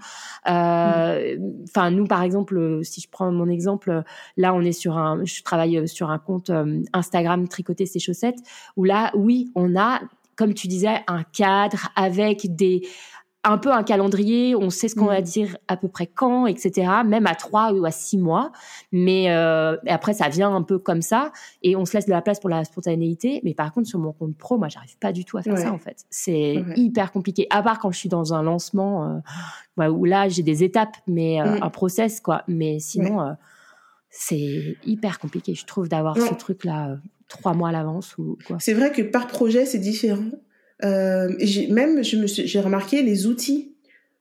[0.50, 1.38] Euh.
[1.68, 4.04] Enfin nous par exemple, si je prends mon exemple,
[4.38, 8.40] là on est sur un, je travaille sur un compte euh, Instagram tricoter ses chaussettes,
[8.76, 10.02] où là, oui, on a,
[10.36, 12.82] comme tu disais, un cadre avec des
[13.44, 15.24] un peu un calendrier, on sait ce qu'on va mm.
[15.24, 16.90] dire à peu près quand, etc.
[17.06, 18.52] Même à trois ou à six mois.
[18.92, 22.22] Mais euh, après, ça vient un peu comme ça et on se laisse de la
[22.22, 23.42] place pour la spontanéité.
[23.44, 25.72] Mais par contre, sur mon compte pro, moi, j'arrive pas du tout à faire ça
[25.72, 26.06] en fait.
[26.10, 27.48] C'est hyper compliqué.
[27.50, 29.22] À part quand je suis dans un lancement
[29.80, 31.64] euh, où là, j'ai des étapes, mais mm.
[31.64, 32.44] un process quoi.
[32.48, 33.36] Mais sinon
[34.16, 36.96] c'est hyper compliqué, je trouve, d'avoir ce truc-là euh,
[37.28, 38.58] trois mois à l'avance ou quoi.
[38.60, 40.24] C'est vrai que par projet, c'est différent.
[40.84, 41.30] Euh,
[41.70, 43.74] même, j'ai remarqué les outils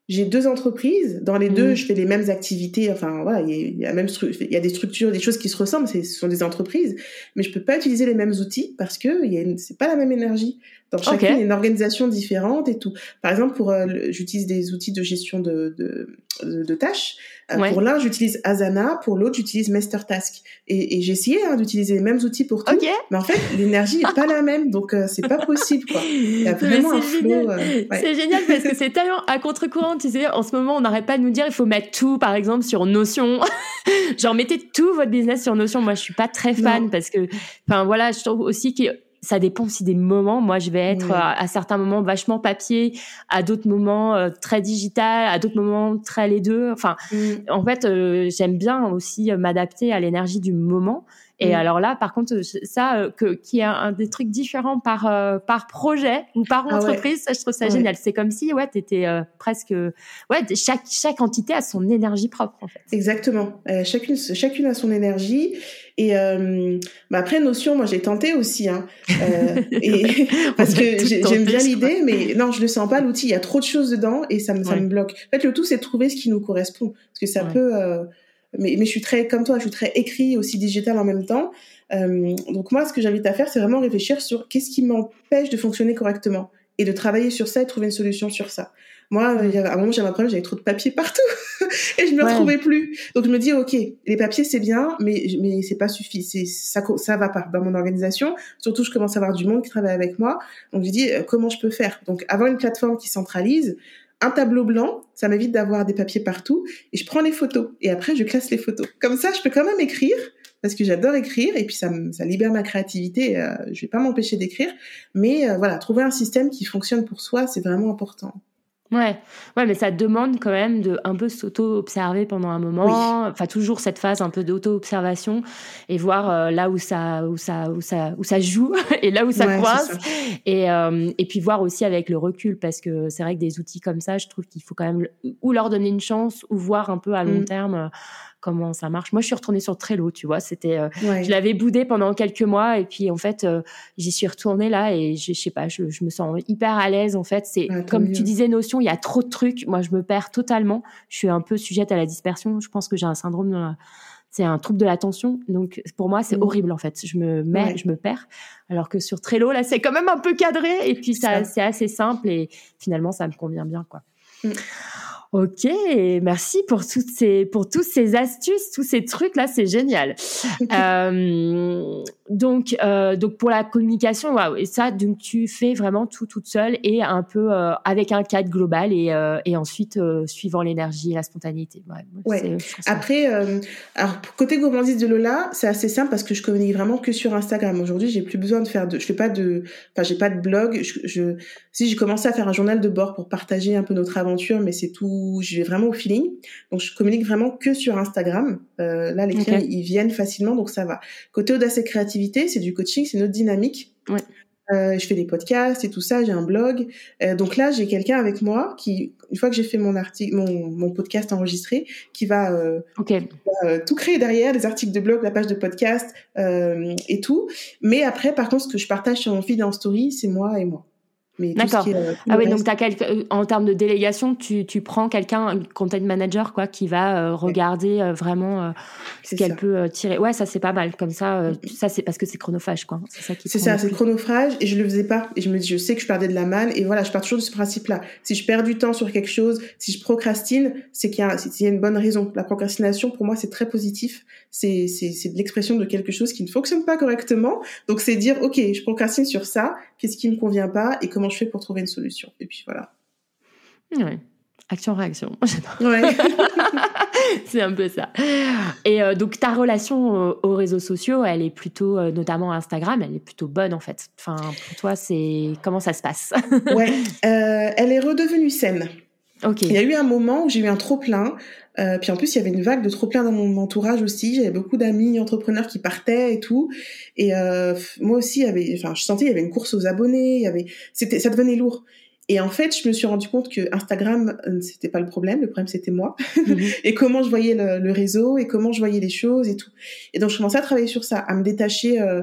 [0.08, 1.20] j'ai deux entreprises.
[1.22, 1.76] Dans les deux, mmh.
[1.76, 2.90] je fais les mêmes activités.
[2.90, 4.08] Enfin, voilà, il y, a, même
[4.40, 5.88] il y a des structures, des choses qui se ressemblent.
[5.88, 6.96] Ce sont des entreprises,
[7.36, 9.08] mais je peux pas utiliser les mêmes outils parce que
[9.56, 10.58] c'est pas la même énergie.
[10.90, 12.92] Dans chacune, il y a une organisation différente et tout.
[13.22, 17.16] Par exemple, pour euh, j'utilise des outils de gestion de, de, de, tâches.
[17.58, 19.00] Euh, pour l'un, j'utilise Asana.
[19.04, 20.42] Pour l'autre, j'utilise Mastertask.
[20.68, 22.76] Et, et j'ai essayé hein, d'utiliser les mêmes outils pour tout.
[23.10, 25.84] Mais en fait, l'énergie est pas la même, donc euh, c'est pas possible.
[25.90, 26.00] Quoi.
[26.10, 27.48] Il y a vraiment un flow.
[27.92, 29.96] C'est génial parce que c'est tellement à contre-courant.
[29.98, 32.18] Tu sais, en ce moment, on n'arrête pas de nous dire il faut mettre tout,
[32.18, 33.40] par exemple, sur Notion.
[34.18, 35.80] Genre, mettez tout votre business sur Notion.
[35.80, 37.26] Moi, je suis pas très fan parce que,
[37.68, 38.84] enfin voilà, je trouve aussi que
[39.22, 40.40] ça dépend aussi des moments.
[40.40, 45.28] Moi, je vais être à, certains moments vachement papier, à d'autres moments euh, très digital,
[45.28, 46.72] à d'autres moments très les deux.
[46.72, 47.48] Enfin, mm.
[47.48, 51.06] en fait, euh, j'aime bien aussi euh, m'adapter à l'énergie du moment.
[51.38, 51.54] Et mm.
[51.54, 55.02] alors là, par contre, ça, que qui est un, des trucs différents par
[55.46, 57.94] par projet ou par ah entreprise, ça, je trouve ça génial.
[57.96, 59.06] C'est comme si, ouais, t'étais
[59.38, 59.70] presque,
[60.30, 62.80] ouais, chaque chaque entité a son énergie propre en fait.
[62.92, 63.60] Exactement.
[63.84, 65.54] chacune chacune a son énergie.
[65.98, 66.78] Et euh,
[67.10, 70.26] bah après Notion, moi j'ai tenté aussi, hein, euh, et
[70.56, 73.26] parce que j'aime bien l'idée, mais non, je ne sens pas l'outil.
[73.26, 75.12] Il y a trop de choses dedans et ça me ça me bloque.
[75.12, 77.74] En fait, le tout c'est de trouver ce qui nous correspond, parce que ça peut.
[77.74, 78.04] Euh,
[78.58, 81.26] mais mais je suis très comme toi, je suis très écrit aussi digital en même
[81.26, 81.52] temps.
[81.92, 85.50] Euh, donc moi, ce que j'invite à faire, c'est vraiment réfléchir sur qu'est-ce qui m'empêche
[85.50, 88.72] de fonctionner correctement et de travailler sur ça et trouver une solution sur ça.
[89.12, 91.20] Moi, à un moment, j'avais un problème, j'avais trop de papier partout
[91.98, 92.98] et je me retrouvais plus.
[93.14, 96.82] Donc je me dis, ok, les papiers c'est bien, mais mais c'est pas suffisant, ça
[96.96, 98.34] ça va pas dans mon organisation.
[98.56, 100.38] Surtout, je commence à avoir du monde qui travaille avec moi.
[100.72, 102.00] Donc je dis, euh, comment je peux faire?
[102.06, 103.76] Donc avoir une plateforme qui centralise,
[104.22, 107.90] un tableau blanc, ça m'évite d'avoir des papiers partout et je prends les photos et
[107.90, 108.86] après je classe les photos.
[108.98, 110.16] Comme ça, je peux quand même écrire
[110.62, 113.36] parce que j'adore écrire et puis ça, ça libère ma créativité.
[113.36, 114.72] Euh, je vais pas m'empêcher d'écrire,
[115.14, 118.40] mais euh, voilà, trouver un système qui fonctionne pour soi, c'est vraiment important.
[118.92, 119.16] Ouais,
[119.56, 123.26] ouais, mais ça demande quand même de un peu s'auto-observer pendant un moment.
[123.26, 125.42] Enfin, toujours cette phase un peu d'auto-observation
[125.88, 129.24] et voir euh, là où ça, où ça, où ça, où ça joue et là
[129.24, 129.90] où ça coince.
[130.44, 133.58] Et euh, et puis voir aussi avec le recul parce que c'est vrai que des
[133.58, 135.06] outils comme ça, je trouve qu'il faut quand même
[135.40, 137.44] ou leur donner une chance ou voir un peu à long mm.
[137.46, 137.90] terme
[138.42, 139.12] comment ça marche.
[139.12, 140.40] Moi, je suis retournée sur Trello, tu vois.
[140.40, 143.62] C'était, euh, je l'avais boudé pendant quelques mois et puis en fait, euh,
[143.96, 147.16] j'y suis retournée là et je, sais pas, je, me sens hyper à l'aise.
[147.16, 149.66] En fait, c'est comme tu disais, notion, il y a trop de trucs.
[149.66, 150.82] Moi, je me perds totalement.
[151.08, 152.60] Je suis un peu sujette à la dispersion.
[152.60, 153.76] Je pense que j'ai un syndrome
[154.32, 155.38] c'est un trouble de l'attention.
[155.46, 156.42] Donc pour moi, c'est mmh.
[156.42, 157.06] horrible en fait.
[157.06, 158.28] Je me mets, je me perds.
[158.70, 161.60] Alors que sur Trello, là, c'est quand même un peu cadré et puis ça, c'est
[161.60, 164.02] assez simple et finalement, ça me convient bien quoi.
[164.42, 164.50] Mmh.
[165.32, 165.66] Ok,
[166.20, 170.14] merci pour toutes ces, pour tous ces astuces, tous ces trucs là, c'est génial.
[170.72, 176.26] euh, donc, euh, donc pour la communication, waouh, et ça, donc tu fais vraiment tout
[176.26, 180.26] toute seule et un peu euh, avec un cadre global et, euh, et ensuite euh,
[180.26, 181.82] suivant l'énergie et la spontanéité.
[181.88, 182.04] Ouais.
[182.26, 182.58] ouais.
[182.84, 183.24] Après,
[183.94, 187.34] alors côté gourmandise de Lola, c'est assez simple parce que je communique vraiment que sur
[187.34, 187.80] Instagram.
[187.80, 189.62] Aujourd'hui, j'ai plus besoin de faire de, je fais pas de,
[189.96, 190.80] enfin j'ai pas de blog.
[190.82, 191.36] Je, je
[191.72, 194.60] si j'ai commencé à faire un journal de bord pour partager un peu notre aventure,
[194.60, 196.30] mais c'est tout je vais vraiment au feeling.
[196.70, 198.60] Donc je communique vraiment que sur Instagram.
[198.80, 201.00] Euh, là, les clients ils viennent facilement, donc ça va.
[201.32, 203.94] Côté audace et créativité, c'est du coaching, c'est notre dynamique.
[204.08, 204.20] Ouais.
[204.72, 206.86] Euh, je fais des podcasts et tout ça, j'ai un blog.
[207.22, 210.36] Euh, donc là, j'ai quelqu'un avec moi qui, une fois que j'ai fait mon article,
[210.36, 212.80] mon, mon podcast enregistré, qui va, euh,
[213.64, 217.48] euh tout créer derrière, les articles de blog, la page de podcast euh, et tout.
[217.80, 220.58] Mais après, par contre, ce que je partage sur mon feed en story, c'est moi
[220.58, 220.86] et moi.
[221.38, 221.86] D'accord.
[221.88, 225.60] Euh, ah oui, donc as euh, en termes de délégation, tu, tu prends quelqu'un, un
[225.60, 228.74] content manager, quoi, qui va euh, regarder vraiment
[229.22, 230.18] ce qu'elle peut tirer.
[230.18, 230.94] Ouais, ça c'est pas mal.
[230.94, 233.00] Comme ça, ça c'est parce que c'est chronophage, quoi.
[233.08, 233.48] C'est ça qui.
[233.48, 234.52] C'est ça, c'est chronophage.
[234.60, 235.30] Et je le faisais pas.
[235.36, 236.76] Et je me dis, je sais que je perdais de la malle.
[236.76, 238.02] Et voilà, je pars toujours de ce principe-là.
[238.22, 241.36] Si je perds du temps sur quelque chose, si je procrastine, c'est qu'il y, a,
[241.60, 242.30] y a une bonne raison.
[242.34, 244.24] La procrastination, pour moi, c'est très positif.
[244.50, 247.62] C'est c'est de l'expression de quelque chose qui ne fonctionne pas correctement.
[247.88, 249.76] Donc c'est dire, ok, je procrastine sur ça.
[249.98, 252.32] Qu'est-ce qui me convient pas et comment je fais pour trouver une solution.
[252.40, 252.92] Et puis voilà.
[253.96, 254.18] Ouais.
[254.68, 255.36] Action-réaction.
[255.80, 256.02] Ouais.
[257.46, 258.10] c'est un peu ça.
[258.84, 263.14] Et euh, donc ta relation aux réseaux sociaux, elle est plutôt, euh, notamment Instagram, elle
[263.14, 264.08] est plutôt bonne en fait.
[264.18, 266.32] Enfin, pour toi, c'est comment ça se passe?
[266.74, 266.92] Ouais,
[267.24, 268.88] euh, elle est redevenue saine.
[269.60, 271.36] Il y a eu un moment où j'ai eu un trop plein.
[271.76, 274.34] Puis en plus, il y avait une vague de trop plein dans mon entourage aussi.
[274.34, 276.70] J'avais beaucoup d'amis entrepreneurs qui partaient et tout.
[277.16, 277.32] Et
[278.00, 280.36] moi aussi, il y avait, enfin, je sentais il y avait une course aux abonnés.
[280.36, 281.84] Il y avait, c'était, ça devenait lourd.
[282.28, 285.40] Et en fait, je me suis rendu compte que Instagram, euh, c'était pas le problème.
[285.40, 286.16] Le problème, c'était moi.
[286.36, 286.58] Mhm.
[286.84, 289.70] et comment je voyais le, réseau et comment je voyais les choses et tout.
[290.14, 292.22] Et donc, je commençais à travailler sur ça, à me détacher, euh,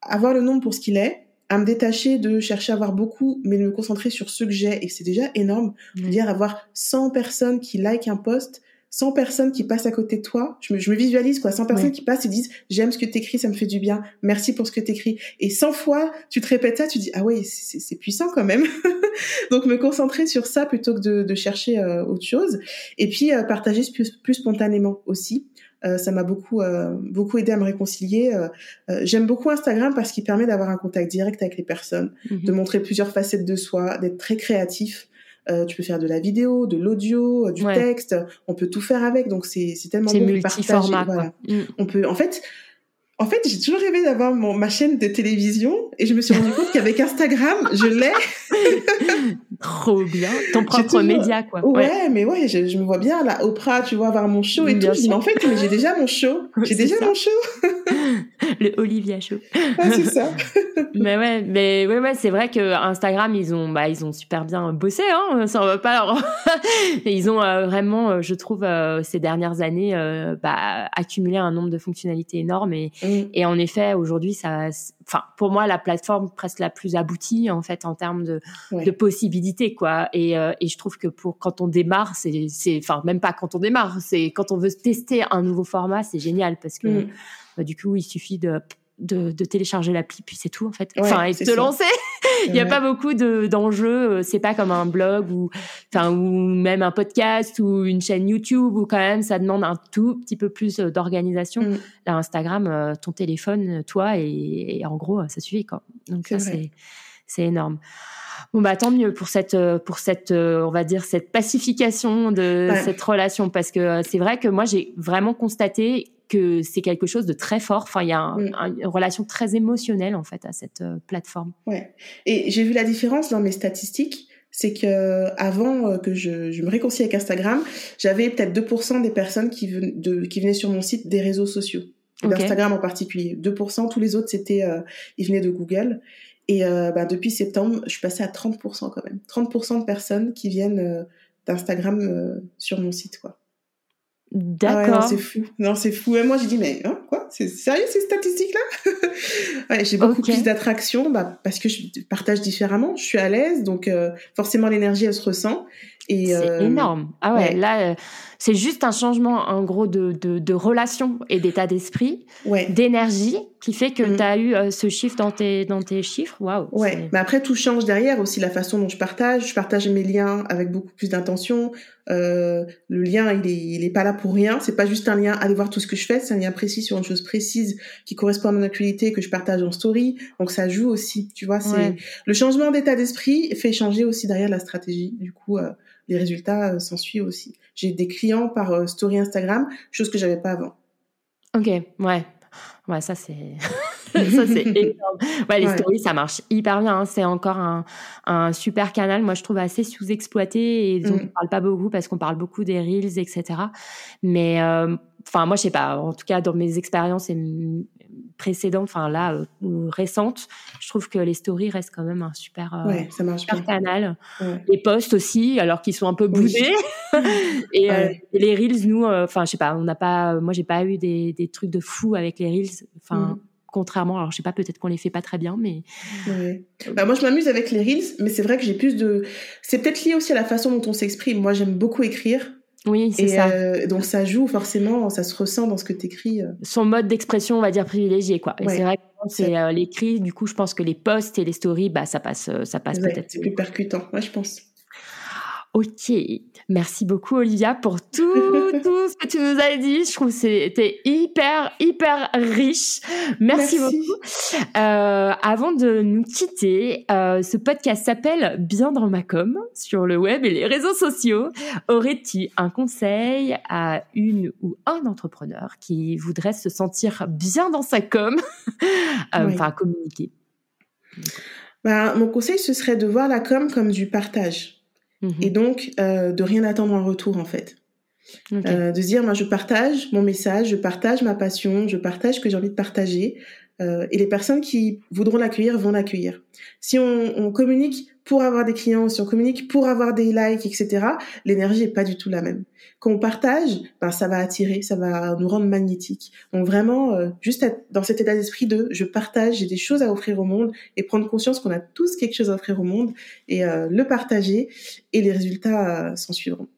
[0.00, 2.92] à voir le nombre pour ce qu'il est, à me détacher de chercher à avoir
[2.92, 4.84] beaucoup, mais de me concentrer sur ce que j'ai.
[4.84, 5.74] Et c'est déjà énorme.
[5.94, 8.62] Je veux dire, avoir 100 personnes qui like un post,
[8.92, 11.64] 100 personnes qui passent à côté de toi, je me, je me visualise quoi, 100
[11.64, 14.54] personnes qui passent et disent j'aime ce que t'écris, ça me fait du bien, merci
[14.54, 15.18] pour ce que t'écris.
[15.40, 18.64] Et 100 fois tu te répètes ça, tu dis ah ouais c'est puissant quand même.
[19.50, 22.58] Donc me concentrer sur ça plutôt que de, de chercher euh, autre chose.
[22.98, 25.46] Et puis euh, partager plus, plus spontanément aussi.
[25.86, 26.60] Euh, ça m'a beaucoup
[27.00, 28.30] beaucoup aidé à me réconcilier.
[29.04, 32.80] J'aime beaucoup Instagram parce qu'il permet d'avoir un contact direct avec les personnes, de montrer
[32.80, 35.08] plusieurs facettes de soi, d'être très créatif.
[35.50, 38.14] Euh, tu peux faire de la vidéo, de l'audio, euh, du texte.
[38.46, 39.28] On peut tout faire avec.
[39.28, 40.92] Donc c'est c'est tellement bon partager.
[41.04, 41.32] Voilà.
[41.48, 41.60] Mm.
[41.78, 42.42] On peut en fait
[43.22, 46.34] en fait, j'ai toujours rêvé d'avoir mon, ma chaîne de télévision et je me suis
[46.34, 48.12] rendu compte qu'avec Instagram, je l'ai.
[49.60, 50.30] Trop bien.
[50.52, 51.64] Ton propre média, quoi.
[51.64, 54.66] Ouais, mais ouais, je, je, me vois bien là, Oprah, tu vois, avoir mon show
[54.66, 54.88] et tout.
[54.92, 56.48] Je dis, mais en fait, j'ai déjà mon show.
[56.64, 57.30] J'ai déjà mon show.
[58.60, 59.36] Le Olivia Show.
[59.78, 60.30] Ah, c'est ça.
[60.94, 64.44] mais ouais, mais ouais, ouais, c'est vrai que Instagram, ils ont, bah, ils ont super
[64.44, 65.46] bien bossé, hein.
[65.46, 66.22] Ça, on va pas leur...
[67.04, 69.92] ils ont euh, vraiment, euh, je trouve, euh, ces dernières années,
[70.42, 73.30] bah, accumulé un nombre de fonctionnalités énormes et, mm.
[73.32, 74.68] et en effet, aujourd'hui, ça,
[75.06, 78.40] enfin, pour moi, la plateforme presque la plus aboutie, en fait, en termes de,
[78.72, 80.08] de possibilités, quoi.
[80.12, 83.54] Et, et je trouve que pour, quand on démarre, c'est, c'est, enfin, même pas quand
[83.54, 87.08] on démarre, c'est quand on veut tester un nouveau format, c'est génial parce que, mm.
[87.56, 88.60] bah, du coup, il suffit de
[89.02, 90.90] de, de télécharger l'appli puis c'est tout en fait.
[90.98, 91.84] Enfin et de te lancer.
[92.46, 95.50] Il n'y a pas beaucoup de d'enjeux euh, c'est pas comme un blog ou
[95.92, 99.76] enfin ou même un podcast ou une chaîne YouTube où quand même ça demande un
[99.90, 101.62] tout petit peu plus euh, d'organisation.
[101.62, 101.78] Mm.
[102.06, 105.82] là Instagram euh, ton téléphone toi et, en gros ça suffit quoi.
[106.08, 107.78] Donc ça c'est énorme.
[108.52, 113.00] Bon bah tant mieux pour cette pour cette on va dire cette pacification de cette
[113.00, 113.48] relation.
[113.48, 117.60] Parce que c'est vrai que moi j'ai vraiment constaté que c'est quelque chose de très
[117.60, 117.82] fort.
[117.82, 118.78] Enfin, il y a mm.
[118.78, 121.52] une relation très émotionnelle en fait à cette euh, plateforme.
[121.66, 121.94] Ouais.
[122.24, 124.28] Et j'ai vu la différence dans mes statistiques.
[124.50, 127.62] C'est que avant euh, que je, je, me réconcilie avec Instagram,
[127.98, 131.82] j'avais peut-être 2% des personnes qui, de, qui venaient sur mon site des réseaux sociaux,
[132.22, 133.38] d'Instagram en particulier.
[133.40, 134.80] 2%, tous les autres c'était euh,
[135.16, 136.00] ils venaient de Google.
[136.48, 139.20] Et bah, depuis septembre, je suis passée à 30% quand même.
[139.28, 141.06] 30% de personnes qui viennent
[141.46, 143.38] d'Instagram sur mon site, quoi.
[144.34, 145.04] D'accord.
[145.04, 145.44] c'est fou.
[145.58, 146.16] Non, c'est fou.
[146.16, 147.28] Et moi, j'ai dit, mais hein, quoi?
[147.30, 148.92] C'est sérieux ces statistiques-là?
[149.70, 152.96] Ouais, J'ai beaucoup plus d'attraction bah, parce que je partage différemment.
[152.96, 155.66] Je suis à l'aise, donc euh, forcément l'énergie, elle se ressent.
[156.08, 157.12] C'est euh, énorme.
[157.20, 157.94] Ah ouais, là, euh,
[158.38, 162.26] c'est juste un changement, en gros, de, de, de relation et d'état d'esprit,
[162.70, 164.16] d'énergie, qui fait que mm.
[164.16, 166.36] tu as eu euh, ce chiffre dans tes, dans tes chiffres.
[166.40, 166.68] Waouh.
[166.72, 169.48] Ouais, mais après, tout change derrière aussi, la façon dont je partage.
[169.48, 171.70] Je partage mes liens avec beaucoup plus d'intention.
[172.08, 174.58] le lien, il est, il est pas là pour rien.
[174.60, 176.18] C'est pas juste un lien, allez voir tout ce que je fais.
[176.18, 179.30] C'est un lien précis sur une chose précise qui correspond à mon actualité que je
[179.30, 180.16] partage en story.
[180.40, 181.28] Donc, ça joue aussi.
[181.32, 181.94] Tu vois, c'est
[182.26, 185.14] le changement d'état d'esprit fait changer aussi derrière la stratégie.
[185.20, 185.58] Du coup,
[186.12, 187.56] les résultats euh, s'en suivent aussi.
[187.74, 190.74] J'ai des clients par euh, story Instagram, chose que j'avais pas avant.
[191.56, 192.26] Ok, ouais.
[192.88, 193.56] Ouais, ça c'est
[194.12, 195.18] ça c'est énorme.
[195.48, 197.00] Ouais, les stories ça marche hyper bien.
[197.00, 197.04] Hein.
[197.04, 197.84] C'est encore un,
[198.26, 199.22] un, super canal.
[199.22, 201.20] Moi je trouve assez sous-exploité et dont mm.
[201.22, 203.44] on parle pas beaucoup parce qu'on parle beaucoup des reels, etc.
[204.22, 204.96] Mais euh,
[205.26, 205.96] enfin moi je sais pas.
[205.96, 207.38] En tout cas dans mes expériences et
[208.42, 210.48] précédentes, enfin là, euh, récentes,
[210.80, 214.16] je trouve que les stories restent quand même un super, euh, ça marche canal.
[214.68, 216.74] Les posts aussi, alors qu'ils sont un peu boudés.
[217.72, 220.84] et, euh, les reels, nous, enfin, je sais pas, on n'a pas, moi, j'ai pas
[220.84, 222.86] eu des, des, trucs de fou avec les reels.
[222.96, 223.34] Enfin.
[223.34, 223.40] Mm.
[223.66, 225.82] Contrairement, alors je sais pas, peut-être qu'on les fait pas très bien, mais.
[226.94, 229.24] Bah, moi, je m'amuse avec les reels, mais c'est vrai que j'ai plus de.
[229.62, 231.40] C'est peut-être lié aussi à la façon dont on s'exprime.
[231.40, 232.52] Moi, j'aime beaucoup écrire.
[232.86, 233.48] Oui, c'est ça.
[233.48, 236.42] Euh, donc ça joue forcément, ça se ressent dans ce que tu écris.
[236.42, 236.48] Euh.
[236.62, 238.56] Son mode d'expression, on va dire privilégié, quoi.
[238.66, 241.52] C'est vrai que c'est euh, l'écrit, du coup, je pense que les posts et les
[241.52, 243.30] stories, bah ça passe, ça passe peut-être.
[243.30, 244.71] C'est plus percutant, moi je pense.
[245.74, 246.12] Ok,
[246.68, 248.30] merci beaucoup Olivia pour tout,
[248.82, 250.04] tout ce que tu nous as dit.
[250.04, 253.00] Je trouve que c'était hyper, hyper riche.
[253.40, 254.20] Merci, beaucoup.
[254.76, 260.18] Euh, avant de nous quitter, euh, ce podcast s'appelle Bien dans ma com sur le
[260.18, 261.48] web et les réseaux sociaux.
[261.88, 268.02] Aurais-tu un conseil à une ou un entrepreneur qui voudrait se sentir bien dans sa
[268.02, 268.36] com,
[268.82, 270.32] euh, enfin communiquer?
[271.82, 274.81] Ben, Mon conseil, ce serait de voir la com comme du partage
[275.22, 275.52] et mhm.
[275.52, 277.76] donc, euh, de rien attendre en retour, en fait.
[278.52, 282.40] Euh, de dire, moi, je partage mon message, je partage ma passion, je partage ce
[282.40, 283.38] que j'ai envie de partager.
[283.80, 286.42] Euh, et les personnes qui voudront l'accueillir vont l'accueillir.
[286.80, 290.66] Si on, on, communique pour avoir des clients, si on communique pour avoir des likes,
[290.66, 291.06] etc.,
[291.44, 292.64] l'énergie est pas du tout la même.
[292.98, 296.32] Quand on partage, ben, ça va attirer, ça va nous rendre magnétiques.
[296.52, 300.12] Donc vraiment, euh, juste dans cet état d'esprit de je partage, j'ai des choses à
[300.12, 303.12] offrir au monde et prendre conscience qu'on a tous quelque chose à offrir au monde
[303.48, 304.68] et euh, le partager
[305.12, 306.68] et les résultats s'en suivront.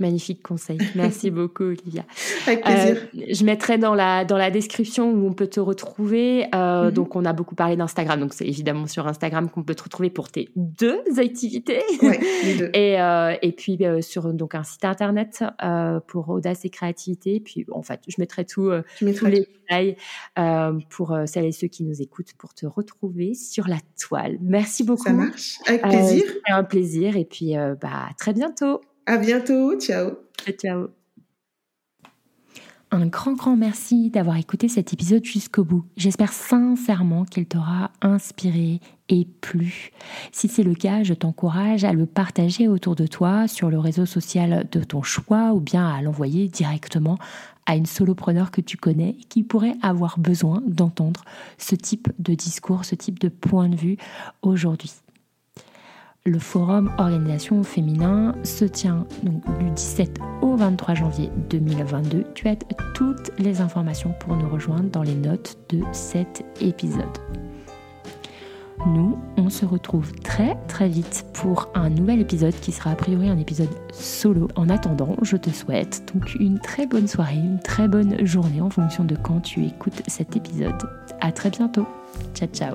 [0.00, 0.78] Magnifique conseil.
[0.94, 2.04] Merci beaucoup, Olivia.
[2.46, 2.96] Avec plaisir.
[3.14, 6.46] Euh, je mettrai dans la, dans la description où on peut te retrouver.
[6.54, 6.90] Euh, mhm.
[6.92, 8.20] Donc, on a beaucoup parlé d'Instagram.
[8.20, 11.82] Donc, c'est évidemment sur Instagram qu'on peut te retrouver pour tes deux activités.
[12.00, 12.70] Ouais, les deux.
[12.74, 15.42] et, euh, et puis, sur donc, un site internet
[16.06, 17.40] pour audace et créativité.
[17.40, 18.70] Puis, en fait, je mettrai tout,
[19.00, 19.96] tous les détails
[20.90, 24.38] pour celles et ceux qui nous écoutent pour te retrouver sur la toile.
[24.40, 25.02] Merci beaucoup.
[25.02, 25.58] Ça marche.
[25.66, 26.22] Avec plaisir.
[26.46, 27.16] Un plaisir.
[27.16, 28.80] Et puis, bah, à très bientôt.
[29.08, 29.80] À bientôt.
[29.80, 30.18] Ciao.
[30.60, 30.88] Ciao.
[32.90, 35.86] Un grand, grand merci d'avoir écouté cet épisode jusqu'au bout.
[35.96, 39.92] J'espère sincèrement qu'il t'aura inspiré et plu.
[40.30, 44.04] Si c'est le cas, je t'encourage à le partager autour de toi sur le réseau
[44.04, 47.16] social de ton choix ou bien à l'envoyer directement
[47.64, 51.24] à une solopreneur que tu connais qui pourrait avoir besoin d'entendre
[51.56, 53.96] ce type de discours, ce type de point de vue
[54.42, 54.92] aujourd'hui.
[56.28, 62.24] Le forum Organisation Féminin se tient donc du 17 au 23 janvier 2022.
[62.34, 62.56] Tu as
[62.94, 67.06] toutes les informations pour nous rejoindre dans les notes de cet épisode.
[68.88, 73.30] Nous, on se retrouve très très vite pour un nouvel épisode qui sera a priori
[73.30, 74.48] un épisode solo.
[74.54, 78.68] En attendant, je te souhaite donc une très bonne soirée, une très bonne journée en
[78.68, 80.76] fonction de quand tu écoutes cet épisode.
[81.22, 81.86] À très bientôt.
[82.34, 82.74] Ciao ciao.